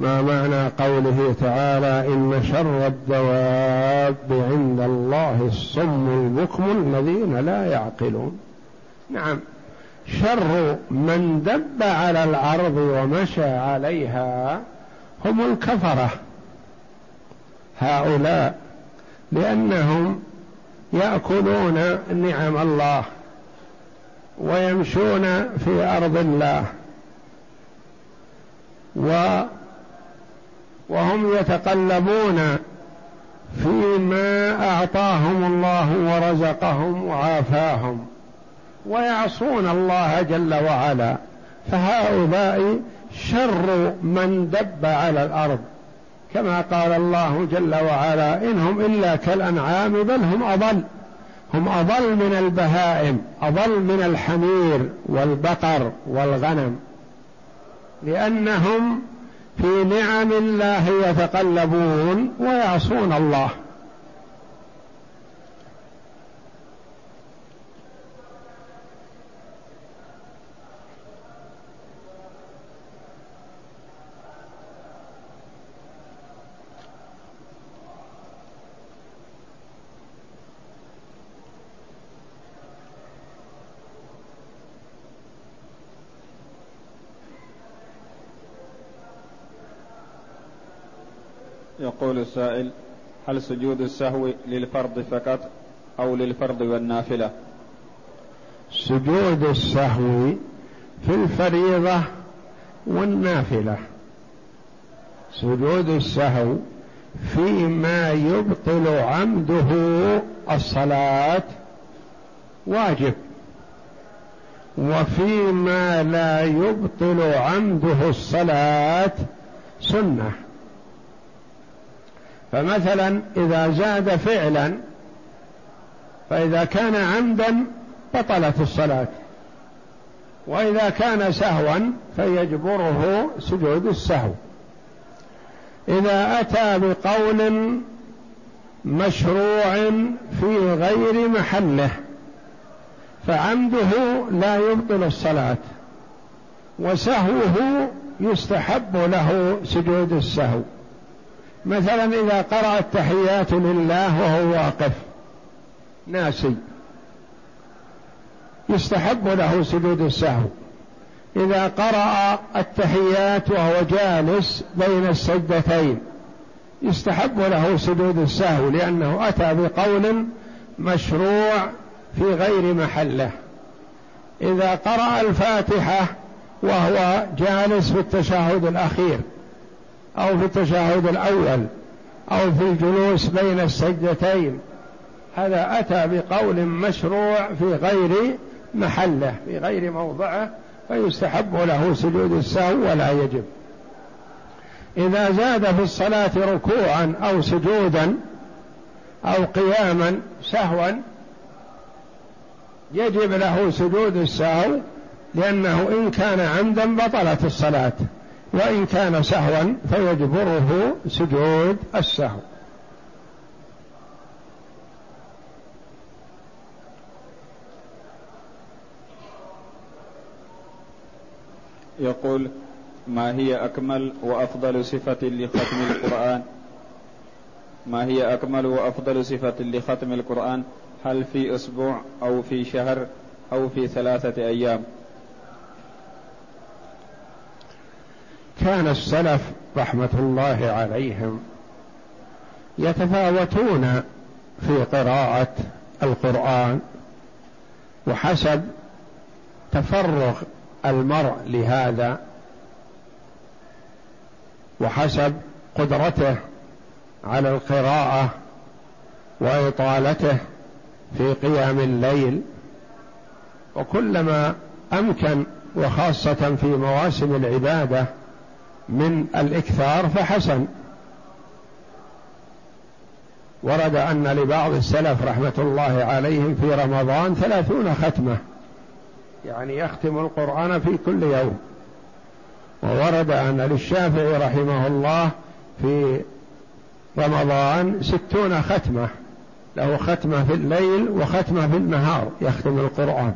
ما 0.00 0.22
معنى 0.22 0.70
قوله 1.00 1.34
تعالى 1.40 2.14
إن 2.14 2.42
شر 2.52 2.86
الدواب 2.86 4.16
عند 4.30 4.80
الله 4.80 5.48
الصم 5.52 6.08
البكم 6.08 6.64
الذين 6.70 7.36
لا 7.36 7.66
يعقلون. 7.66 8.38
نعم. 9.10 9.40
شر 10.20 10.76
من 10.90 11.42
دب 11.46 11.82
على 11.82 12.24
الأرض 12.24 12.76
ومشى 12.76 13.44
عليها 13.44 14.60
هم 15.24 15.52
الكفرة. 15.52 16.10
هؤلاء 17.80 18.58
لأنهم 19.32 20.22
يأكلون 20.92 21.98
نعم 22.14 22.56
الله 22.56 23.04
ويمشون 24.38 25.22
في 25.58 25.84
أرض 25.84 26.16
الله. 26.16 26.64
و 28.96 29.40
وهم 30.90 31.34
يتقلبون 31.36 32.56
فيما 33.62 34.56
أعطاهم 34.68 35.44
الله 35.44 36.14
ورزقهم 36.14 37.04
وعافاهم 37.04 38.06
ويعصون 38.86 39.68
الله 39.70 40.22
جل 40.22 40.54
وعلا. 40.54 41.16
فهؤلاء 41.72 42.78
شر 43.14 43.92
من 44.02 44.50
دب 44.52 44.86
على 44.86 45.24
الأرض. 45.24 45.58
كما 46.34 46.60
قال 46.60 46.92
الله 46.92 47.48
جل 47.52 47.74
وعلا 47.74 48.42
انهم 48.42 48.80
إلا 48.80 49.16
كالأنعام 49.16 49.92
بل 49.92 50.20
هم 50.24 50.42
أضل. 50.42 50.82
هم 51.54 51.68
أضل 51.68 52.16
من 52.16 52.36
البهائم 52.38 53.22
أضل 53.42 53.80
من 53.80 54.02
الحمير 54.06 54.88
والبقر 55.06 55.92
والغنم. 56.06 56.76
لأنهم 58.02 59.02
في 59.60 59.84
نعم 59.84 60.32
الله 60.32 60.88
يتقلبون 61.08 62.32
ويعصون 62.40 63.12
الله. 63.12 63.50
يقول 91.80 92.18
السائل 92.18 92.70
هل 93.28 93.42
سجود 93.42 93.80
السهو 93.80 94.28
للفرض 94.46 95.04
فقط 95.10 95.50
أو 95.98 96.16
للفرض 96.16 96.60
والنافلة؟ 96.60 97.30
سجود 98.72 99.44
السهو 99.44 100.32
في 101.06 101.14
الفريضة 101.14 102.00
والنافلة. 102.86 103.78
سجود 105.32 105.88
السهو 105.88 106.56
فيما 107.34 108.12
يبطل 108.12 108.88
عمده 108.88 109.66
الصلاة 110.50 111.42
واجب 112.66 113.14
وفيما 114.78 116.02
لا 116.02 116.44
يبطل 116.44 117.20
عمده 117.20 118.08
الصلاة 118.08 119.12
سنة. 119.80 120.32
فمثلا 122.52 123.20
إذا 123.36 123.70
زاد 123.70 124.16
فعلا 124.16 124.74
فإذا 126.30 126.64
كان 126.64 126.94
عمدا 126.94 127.64
بطلت 128.14 128.60
الصلاة. 128.60 129.08
وإذا 130.46 130.90
كان 130.90 131.32
سهوا 131.32 131.78
فيجبره 132.16 133.30
سجود 133.38 133.86
السهو. 133.86 134.30
إذا 135.88 136.40
أتى 136.40 136.78
بقول 136.78 137.70
مشروع 138.84 139.74
في 140.40 140.74
غير 140.74 141.28
محله 141.28 141.90
فعمده 143.26 143.90
لا 144.30 144.56
يبطل 144.56 145.04
الصلاة 145.04 145.56
وسهوه 146.78 147.88
يستحب 148.20 148.96
له 148.96 149.58
سجود 149.64 150.12
السهو. 150.12 150.60
مثلا 151.66 152.04
إذا 152.04 152.42
قرأ 152.42 152.78
التحيات 152.78 153.52
لله 153.52 154.20
وهو 154.20 154.52
واقف 154.52 154.92
ناسي. 156.06 156.54
يستحب 158.68 159.28
له 159.28 159.62
سجود 159.62 160.00
السهو. 160.00 160.44
إذا 161.36 161.66
قرأ 161.78 162.38
التحيات 162.56 163.50
وهو 163.50 163.82
جالس 163.90 164.64
بين 164.74 165.06
السجدتين 165.06 165.98
يستحب 166.82 167.40
له 167.40 167.76
سجود 167.76 168.18
السهو 168.18 168.68
لأنه 168.68 169.28
أتى 169.28 169.54
بقول 169.54 170.26
مشروع 170.78 171.52
في 172.16 172.24
غير 172.24 172.74
محله. 172.74 173.30
إذا 174.42 174.74
قرأ 174.74 175.20
الفاتحة 175.20 176.06
وهو 176.62 177.26
جالس 177.38 177.92
في 177.92 178.00
التشهد 178.00 178.64
الأخير 178.64 179.18
أو 180.18 180.38
في 180.38 180.44
التشهد 180.44 181.06
الأول 181.06 181.66
أو 182.32 182.52
في 182.52 182.62
الجلوس 182.62 183.26
بين 183.26 183.60
السجدتين. 183.60 184.60
هذا 185.36 185.78
أتى 185.78 186.06
بقول 186.06 186.56
مشروع 186.56 187.48
في 187.58 187.74
غير 187.74 188.36
محله 188.74 189.34
في 189.46 189.58
غير 189.58 189.92
موضعه 189.92 190.50
فيستحب 190.88 191.54
له 191.54 191.94
سجود 191.94 192.32
السهو 192.32 192.80
ولا 192.80 193.10
يجب. 193.10 193.44
إذا 194.96 195.30
زاد 195.32 195.64
في 195.64 195.82
الصلاة 195.82 196.30
ركوعا 196.36 197.14
أو 197.22 197.42
سجودا 197.42 198.14
أو 199.24 199.44
قياما 199.44 200.20
سهوا 200.42 200.90
يجب 202.94 203.32
له 203.32 203.70
سجود 203.70 204.16
السهو 204.16 204.78
لأنه 205.34 205.88
إن 205.88 206.10
كان 206.10 206.40
عمدا 206.40 206.96
بطلت 206.96 207.44
الصلاة. 207.44 207.92
وإن 208.52 208.86
كان 208.86 209.22
سهوا 209.22 209.74
فيجبره 209.90 210.96
سجود 211.08 211.76
السهو. 211.94 212.38
يقول 222.00 222.50
ما 223.08 223.34
هي 223.34 223.56
أكمل 223.64 224.12
وأفضل 224.22 224.84
صفة 224.84 225.18
لختم 225.22 225.76
القرآن؟ 225.90 226.42
ما 227.86 228.04
هي 228.04 228.34
أكمل 228.34 228.66
وأفضل 228.66 229.24
صفة 229.24 229.54
لختم 229.60 230.12
القرآن؟ 230.12 230.62
هل 231.04 231.24
في 231.24 231.54
أسبوع 231.54 232.00
أو 232.22 232.42
في 232.42 232.64
شهر 232.64 233.06
أو 233.52 233.68
في 233.68 233.88
ثلاثة 233.88 234.42
أيام؟ 234.46 234.84
كان 238.60 238.86
السلف 238.86 239.40
رحمة 239.76 240.08
الله 240.14 240.72
عليهم 240.72 241.40
يتفاوتون 242.78 244.02
في 244.60 244.84
قراءة 244.92 245.54
القرآن 246.02 246.80
وحسب 248.06 248.62
تفرغ 249.72 250.42
المرء 250.84 251.36
لهذا 251.46 252.20
وحسب 254.80 255.34
قدرته 255.74 256.36
على 257.24 257.50
القراءة 257.50 258.30
وإطالته 259.40 260.38
في 261.18 261.32
قيام 261.32 261.80
الليل 261.80 262.42
وكلما 263.74 264.54
أمكن 264.92 265.44
وخاصة 265.76 266.56
في 266.60 266.66
مواسم 266.66 267.34
العبادة 267.36 268.06
من 268.90 269.26
الإكثار 269.36 270.08
فحسن. 270.08 270.66
ورد 273.62 273.96
أن 273.96 274.26
لبعض 274.26 274.72
السلف 274.72 275.24
رحمة 275.24 275.52
الله 275.58 276.04
عليهم 276.04 276.54
في 276.54 276.74
رمضان 276.74 277.34
ثلاثون 277.34 277.94
ختمة. 277.94 278.36
يعني 279.46 279.78
يختم 279.78 280.18
القرآن 280.18 280.80
في 280.80 280.98
كل 281.06 281.22
يوم. 281.22 281.58
وورد 282.82 283.30
أن 283.30 283.60
للشافعي 283.60 284.36
رحمه 284.36 284.86
الله 284.86 285.30
في 285.82 286.20
رمضان 287.18 288.02
ستون 288.02 288.62
ختمة. 288.62 289.08
له 289.76 289.96
ختمة 289.96 290.44
في 290.44 290.54
الليل 290.54 291.08
وختمة 291.10 291.68
في 291.68 291.76
النهار 291.76 292.28
يختم 292.40 292.78
القرآن. 292.78 293.34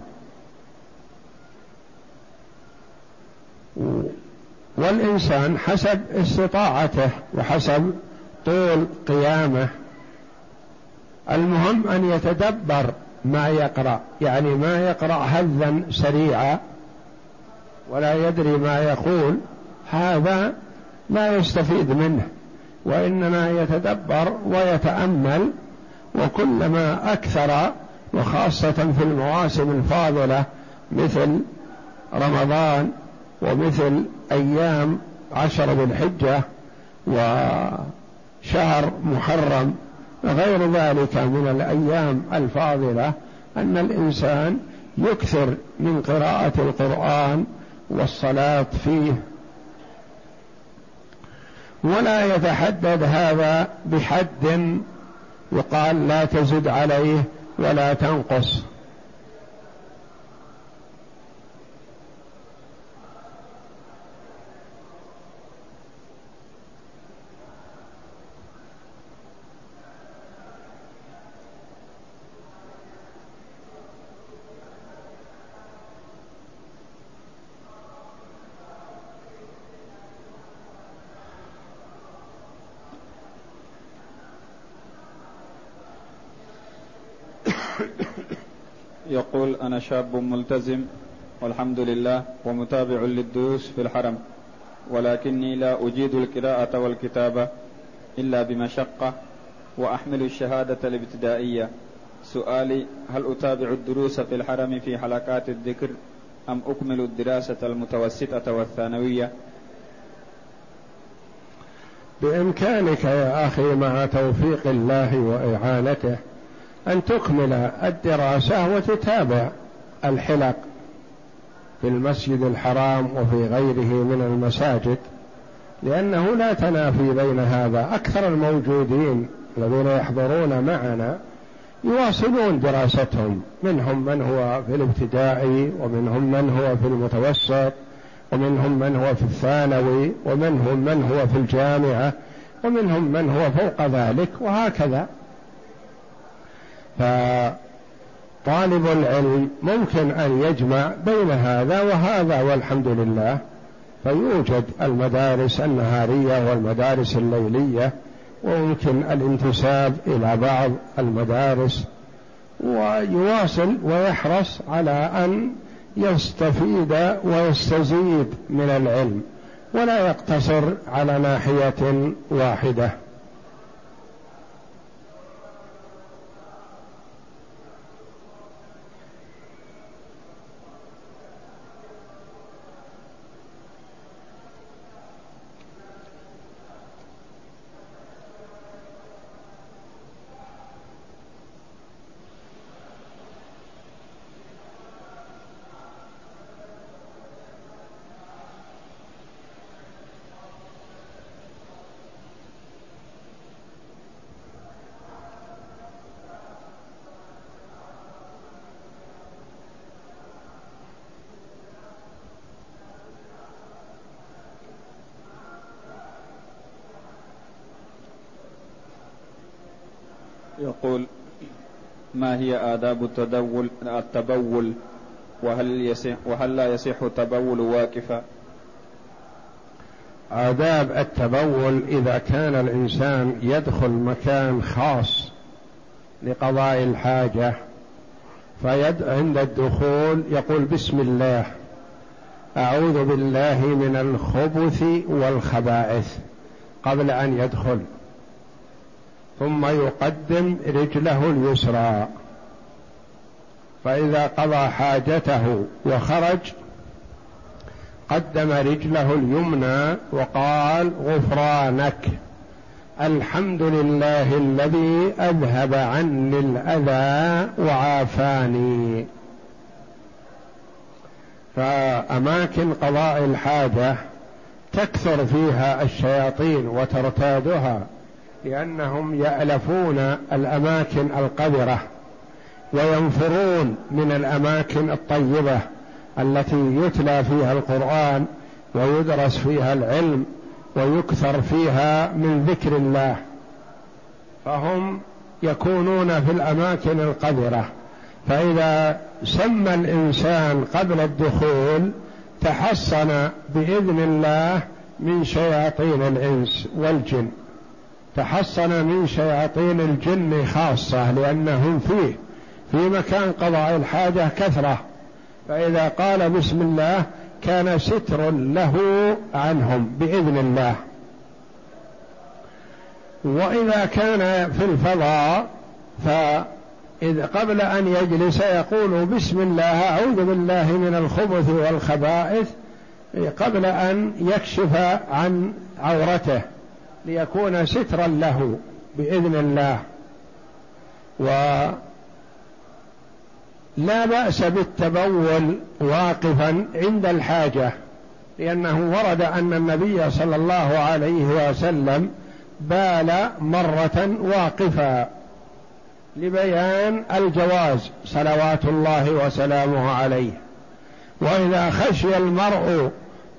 والإنسان 4.84 5.58
حسب 5.58 6.00
استطاعته 6.14 7.10
وحسب 7.34 7.90
طول 8.46 8.86
قيامه. 9.08 9.68
المهم 11.30 11.88
أن 11.88 12.10
يتدبر 12.10 12.92
ما 13.24 13.48
يقرأ 13.48 14.00
يعني 14.20 14.54
ما 14.54 14.88
يقرأ 14.88 15.14
هذا 15.14 15.74
سريعا 15.90 16.58
ولا 17.90 18.28
يدري 18.28 18.56
ما 18.56 18.78
يقول. 18.78 19.36
هذا 19.90 20.52
لا 21.10 21.36
يستفيد 21.36 21.90
منه 21.90 22.26
وإنما 22.84 23.50
يتدبر 23.50 24.32
ويتأمل 24.46 25.50
وكلما 26.14 27.12
أكثر 27.12 27.72
وخاصة 28.14 28.72
في 28.72 29.02
المواسم 29.02 29.70
الفاضلة 29.70 30.44
مثل 30.92 31.40
رمضان 32.14 32.90
ومثل 33.44 34.04
أيام 34.32 34.98
عشر 35.32 35.70
ذي 35.72 35.84
الحجة 35.84 36.42
وشهر 37.06 38.92
محرم 39.04 39.74
غير 40.24 40.70
ذلك 40.72 41.16
من 41.16 41.48
الأيام 41.50 42.22
الفاضلة 42.32 43.12
أن 43.56 43.76
الإنسان 43.76 44.58
يكثر 44.98 45.54
من 45.80 46.02
قراءة 46.02 46.52
القرآن 46.58 47.44
والصلاة 47.90 48.66
فيه. 48.84 49.12
ولا 51.84 52.36
يتحدد 52.36 53.02
هذا 53.02 53.68
بحد 53.86 54.78
يقال 55.52 56.08
لا 56.08 56.24
تزد 56.24 56.68
عليه 56.68 57.24
ولا 57.58 57.94
تنقص. 57.94 58.62
يقول 89.14 89.56
أنا 89.62 89.78
شاب 89.78 90.16
ملتزم 90.16 90.80
والحمد 91.40 91.80
لله 91.80 92.24
ومتابع 92.44 93.00
للدروس 93.00 93.66
في 93.68 93.80
الحرم 93.80 94.18
ولكني 94.90 95.56
لا 95.56 95.86
أجيد 95.86 96.14
القراءة 96.14 96.78
والكتابة 96.78 97.48
إلا 98.18 98.42
بمشقة 98.42 99.12
وأحمل 99.78 100.22
الشهادة 100.22 100.78
الابتدائية. 100.88 101.68
سؤالي 102.24 102.86
هل 103.14 103.30
أتابع 103.32 103.68
الدروس 103.68 104.20
في 104.20 104.34
الحرم 104.34 104.80
في 104.80 104.98
حلقات 104.98 105.48
الذكر 105.48 105.88
أم 106.48 106.60
أكمل 106.66 107.00
الدراسة 107.00 107.56
المتوسطة 107.62 108.52
والثانوية؟ 108.52 109.30
بإمكانك 112.22 113.04
يا 113.04 113.46
أخي 113.46 113.74
مع 113.74 114.06
توفيق 114.06 114.66
الله 114.66 115.18
وإعانته 115.18 116.16
أن 116.88 117.04
تكمل 117.04 117.52
الدراسة 117.82 118.76
وتتابع 118.76 119.48
الحلق 120.04 120.56
في 121.80 121.88
المسجد 121.88 122.42
الحرام 122.42 123.08
وفي 123.16 123.46
غيره 123.46 124.04
من 124.04 124.22
المساجد 124.32 124.98
لأنه 125.82 126.36
لا 126.36 126.52
تنافي 126.52 127.12
بين 127.12 127.40
هذا. 127.40 127.88
أكثر 127.94 128.28
الموجودين 128.28 129.28
الذين 129.58 129.86
يحضرون 129.86 130.64
معنا 130.64 131.18
يواصلون 131.84 132.60
دراستهم 132.60 133.42
منهم 133.62 134.04
من 134.04 134.22
هو 134.22 134.62
في 134.62 134.74
الابتدائي 134.74 135.72
ومنهم 135.80 136.22
من 136.22 136.58
هو 136.58 136.76
في 136.76 136.86
المتوسط 136.86 137.72
ومنهم 138.32 138.78
من 138.78 138.96
هو 138.96 139.14
في 139.14 139.22
الثانوي 139.22 140.12
ومنهم 140.24 140.78
من 140.78 141.10
هو 141.12 141.26
في 141.26 141.36
الجامعة 141.36 142.12
ومنهم 142.64 143.04
من 143.04 143.30
هو 143.30 143.50
فوق 143.50 143.86
ذلك 143.86 144.28
وهكذا. 144.40 145.06
فطالب 146.98 148.86
العلم 148.86 149.50
ممكن 149.62 150.10
أن 150.10 150.42
يجمع 150.42 150.92
بين 151.06 151.30
هذا 151.30 151.82
وهذا 151.82 152.42
والحمد 152.42 152.88
لله 152.88 153.38
فيوجد 154.02 154.64
المدارس 154.82 155.60
النهارية 155.60 156.50
والمدارس 156.50 157.16
الليلية 157.16 157.92
ويمكن 158.42 159.02
الانتساب 159.02 159.96
إلى 160.06 160.36
بعض 160.36 160.70
المدارس 160.98 161.84
ويواصل 162.60 163.76
ويحرص 163.82 164.60
على 164.68 165.10
أن 165.24 165.52
يستفيد 165.96 167.16
ويستزيد 167.24 168.34
من 168.50 168.70
العلم 168.70 169.22
ولا 169.74 170.08
يقتصر 170.08 170.62
على 170.92 171.18
ناحية 171.18 172.12
واحدة. 172.30 172.90
يقول 220.84 221.06
ما 222.14 222.38
هي 222.38 222.56
آداب 222.56 223.04
التدول 223.04 223.70
التبول؟ 223.82 224.72
وهل 225.42 225.80
يصح 225.80 226.14
وهل 226.26 226.56
لا 226.56 226.74
يصح 226.74 227.02
التبول 227.02 227.60
واقفا 227.60 228.22
آداب 230.32 230.90
التبول 230.90 231.82
إذا 231.88 232.18
كان 232.18 232.54
الإنسان 232.54 233.38
يدخل 233.42 233.88
مكان 233.90 234.62
خاص 234.62 235.32
لقضاء 236.22 236.82
الحاجة 236.82 237.54
فيد 238.62 239.02
عند 239.02 239.38
الدخول 239.38 240.22
يقول 240.30 240.64
بسم 240.64 241.00
الله 241.00 241.46
أعوذ 242.56 243.04
بالله 243.04 243.66
من 243.66 243.96
الخبث 243.96 244.82
والخبائث 245.08 246.18
قبل 246.82 247.10
أن 247.10 247.38
يدخل. 247.38 247.80
ثم 249.38 249.66
يقدم 249.66 250.56
رجله 250.66 251.30
اليسرى. 251.30 252.08
فإذا 253.84 254.26
قضى 254.26 254.68
حاجته 254.68 255.64
وخرج 255.86 256.38
قدم 258.10 258.52
رجله 258.52 259.12
اليمنى 259.14 259.96
وقال 260.12 260.92
غفرانك 261.04 262.08
الحمد 263.00 263.62
لله 263.62 264.36
الذي 264.36 265.12
أذهب 265.20 265.74
عني 265.74 266.38
الأذى 266.38 267.50
وعافاني. 267.58 269.06
فأماكن 271.56 272.72
قضاء 272.72 273.24
الحاجة 273.24 273.96
تكثر 274.72 275.26
فيها 275.26 275.82
الشياطين 275.82 276.68
وترتادها. 276.68 277.80
لأنهم 278.44 279.22
يألفون 279.22 280.16
الأماكن 280.32 281.06
القذرة 281.18 281.82
وينفرون 282.72 283.76
من 283.90 284.12
الأماكن 284.12 284.90
الطيبة 284.90 285.60
التي 286.18 286.76
يتلى 286.76 287.24
فيها 287.24 287.52
القرآن 287.52 288.26
ويدرس 288.74 289.36
فيها 289.36 289.72
العلم 289.72 290.24
ويكثر 290.76 291.42
فيها 291.42 292.12
من 292.12 292.46
ذكر 292.48 292.76
الله. 292.76 293.16
فهم 294.44 295.00
يكونون 295.42 296.20
في 296.20 296.30
الأماكن 296.30 297.00
القذرة. 297.00 297.68
فإذا 298.28 299.00
سمى 299.24 299.74
الإنسان 299.74 300.64
قبل 300.74 301.00
الدخول 301.00 301.90
تحصن 302.40 303.28
بإذن 303.54 303.98
الله 303.98 304.62
من 305.00 305.24
شياطين 305.24 306.02
الإنس 306.02 306.68
والجن. 306.76 307.28
تحصن 308.16 308.84
من 308.84 309.06
شياطين 309.06 309.80
الجن 309.80 310.46
خاصة 310.46 311.12
لانهم 311.12 311.78
فيه 311.78 312.16
في 312.72 312.88
مكان 312.88 313.32
قضاء 313.32 313.76
الحاجة 313.76 314.28
كثرة. 314.36 314.78
فإذا 315.48 315.88
قال 315.88 316.30
بسم 316.30 316.62
الله 316.62 317.02
كان 317.42 317.78
ستر 317.78 318.30
له 318.30 318.76
عنهم 319.34 319.90
بإذن 319.98 320.38
الله. 320.38 320.74
وإذا 323.24 323.84
كان 323.84 324.52
في 324.52 324.64
الفضاء 324.64 325.46
فإذ 326.04 327.26
قبل 327.26 327.60
أن 327.60 327.88
يجلس 327.88 328.40
يقول 328.40 329.06
بسم 329.06 329.40
الله 329.40 329.88
أعوذ 329.88 330.24
بالله 330.24 330.72
من 330.72 330.94
الخبث 330.94 331.50
والخبائث 331.50 332.48
قبل 333.40 333.66
أن 333.66 334.12
يكشف 334.20 334.76
عن 335.12 335.52
عورته. 335.82 336.40
ليكون 337.04 337.66
سترا 337.66 338.06
له 338.06 338.58
بإذن 338.98 339.34
الله. 339.34 339.80
و 341.20 341.26
لا 343.76 344.06
بأس 344.06 344.42
بالتبول 344.42 345.58
واقفا 345.80 346.66
عند 346.74 347.06
الحاجة 347.06 347.72
لأنه 348.38 348.90
ورد 348.96 349.22
أن 349.22 349.52
النبي 349.52 350.10
صلى 350.10 350.36
الله 350.36 350.78
عليه 350.78 351.50
وسلم 351.50 352.10
بال 352.60 353.28
مرة 353.40 354.16
واقفا 354.20 355.08
لبيان 356.16 357.02
الجواز 357.16 357.90
صلوات 358.04 358.64
الله 358.64 359.10
وسلامه 359.10 359.90
عليه. 359.90 360.30
وإذا 361.20 361.70
خشي 361.70 362.16
المرء 362.16 362.90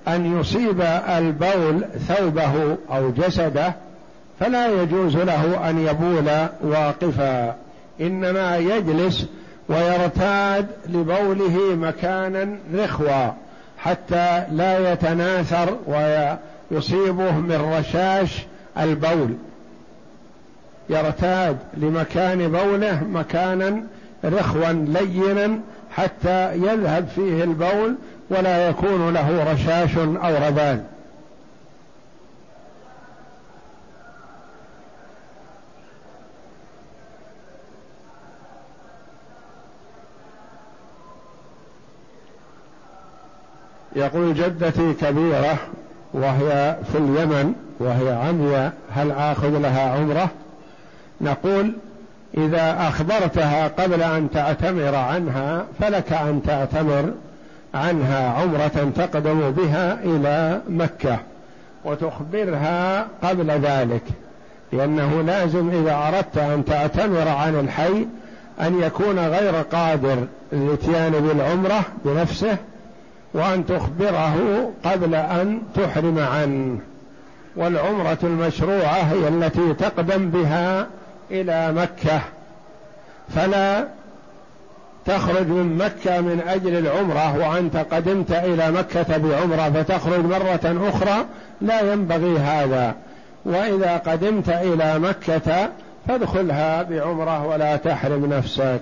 أن 0.08 0.40
يصيب 0.40 0.82
البول 1.18 1.86
ثوبه 2.08 2.78
أو 2.92 3.12
جسده 3.12 3.74
فلا 4.40 4.82
يجوز 4.82 5.18
له 5.18 5.70
أن 5.70 5.80
يبول 5.80 6.30
واقفا. 6.62 7.56
إنما 8.02 8.58
يجلس 8.58 9.26
ويرتاد 9.70 10.68
لبوله 10.90 11.76
مكانا 11.76 12.58
رخوا 12.76 13.32
حتى 13.78 14.44
لا 14.52 14.94
يتناثر 14.94 15.78
ويصيبه 16.72 17.32
من 17.32 17.76
رشاش 17.80 18.46
البول. 18.78 19.36
يرتاد 20.90 21.58
لمكان 21.78 22.52
بوله 22.52 23.04
مكانا 23.04 23.84
رخوا 24.26 24.72
لينا 24.72 25.60
حتى 25.92 26.54
يذهب 26.54 27.08
فيه 27.16 27.44
البول 27.44 27.96
ولا 28.30 28.70
يكون 28.70 29.14
له 29.14 29.54
رشاش 29.54 29.98
أو 29.98 30.36
رذاذ 30.48 30.80
يقول 43.96 44.34
جدتي 44.34 44.94
كبيرة 44.94 45.58
وهي 46.14 46.76
في 46.92 46.98
اليمن 46.98 47.54
وهي 47.80 48.14
عمياء 48.14 48.74
هل 48.92 49.12
آخذ 49.12 49.50
لها 49.50 49.90
عمرة؟ 49.90 50.30
نقول 51.22 51.74
إذا 52.38 52.88
أخبرتها 52.88 53.68
قبل 53.68 54.02
أن 54.02 54.30
تعتمر 54.32 54.96
عنها 54.96 55.66
فلك 55.80 56.14
أن 56.14 56.42
تعتمر 56.48 57.14
عنها 57.76 58.30
عمرة 58.30 58.92
تقدم 58.96 59.52
بها 59.52 60.00
إلى 60.04 60.62
مكة 60.70 61.20
وتخبرها 61.86 63.08
قبل 63.24 63.52
ذلك 63.52 64.04
لأنه 64.74 65.22
لازم 65.22 65.70
إذا 65.70 65.96
أردت 66.08 66.38
أن 66.38 66.66
تعتمر 66.66 67.28
عن 67.28 67.60
الحي 67.60 68.08
أن 68.62 68.82
يكون 68.82 69.20
غير 69.20 69.56
قادر 69.56 70.18
للإتيان 70.54 71.12
بالعمرة 71.12 71.82
بنفسه 72.06 72.58
وأن 73.34 73.66
تخبره 73.66 74.70
قبل 74.86 75.16
أن 75.16 75.62
تحرم 75.76 76.20
عنه. 76.20 76.80
والعمرة 77.56 78.18
المشروعة 78.24 78.94
هي 78.94 79.28
التي 79.28 79.74
تقدم 79.74 80.30
بها 80.30 80.88
إلى 81.32 81.72
مكة. 81.74 82.22
فلا 83.36 83.88
تخرج 85.06 85.48
من 85.48 85.78
مكة 85.78 86.22
من 86.22 86.42
أجل 86.48 86.78
العمرة 86.78 87.38
وأنت 87.38 87.78
قدمت 87.78 88.32
إلى 88.32 88.72
مكة 88.72 89.18
بعمرة 89.18 89.70
فتخرج 89.70 90.26
مرة 90.26 90.90
أخرى 90.90 91.26
لا 91.62 91.94
ينبغي 91.94 92.38
هذا. 92.38 92.96
وإذا 93.46 93.98
قدمت 93.98 94.50
إلى 94.50 95.00
مكة 95.00 95.70
فادخلها 96.08 96.84
بعمرة 96.84 97.48
ولا 97.48 97.76
تحرم 97.76 98.26
نفسك. 98.26 98.82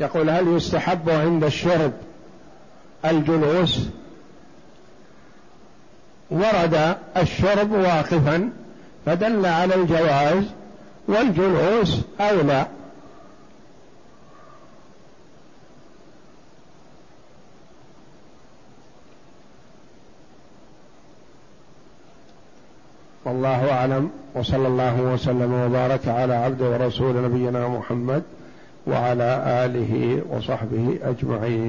يقول 0.00 0.30
هل 0.30 0.48
يستحب 0.56 1.10
عند 1.10 1.44
الشرب 1.44 1.92
الجلوس؟ 3.04 3.80
ورد 6.30 6.96
الشرب 7.16 7.72
واقفا 7.72 8.50
فدل 9.06 9.46
على 9.46 9.74
الجواز 9.74 10.44
والجلوس 11.10 12.00
اولى 12.20 12.66
والله 23.24 23.72
أعلم 23.72 24.10
وصلى 24.34 24.68
الله 24.68 25.00
وسلم 25.00 25.52
وبارك 25.52 26.08
على 26.08 26.34
عبد 26.34 26.62
ورسول 26.62 27.22
نبينا 27.24 27.68
محمد 27.68 28.22
وعلى 28.86 29.44
آله 29.64 30.22
وصحبه 30.30 30.98
أجمعين. 31.02 31.60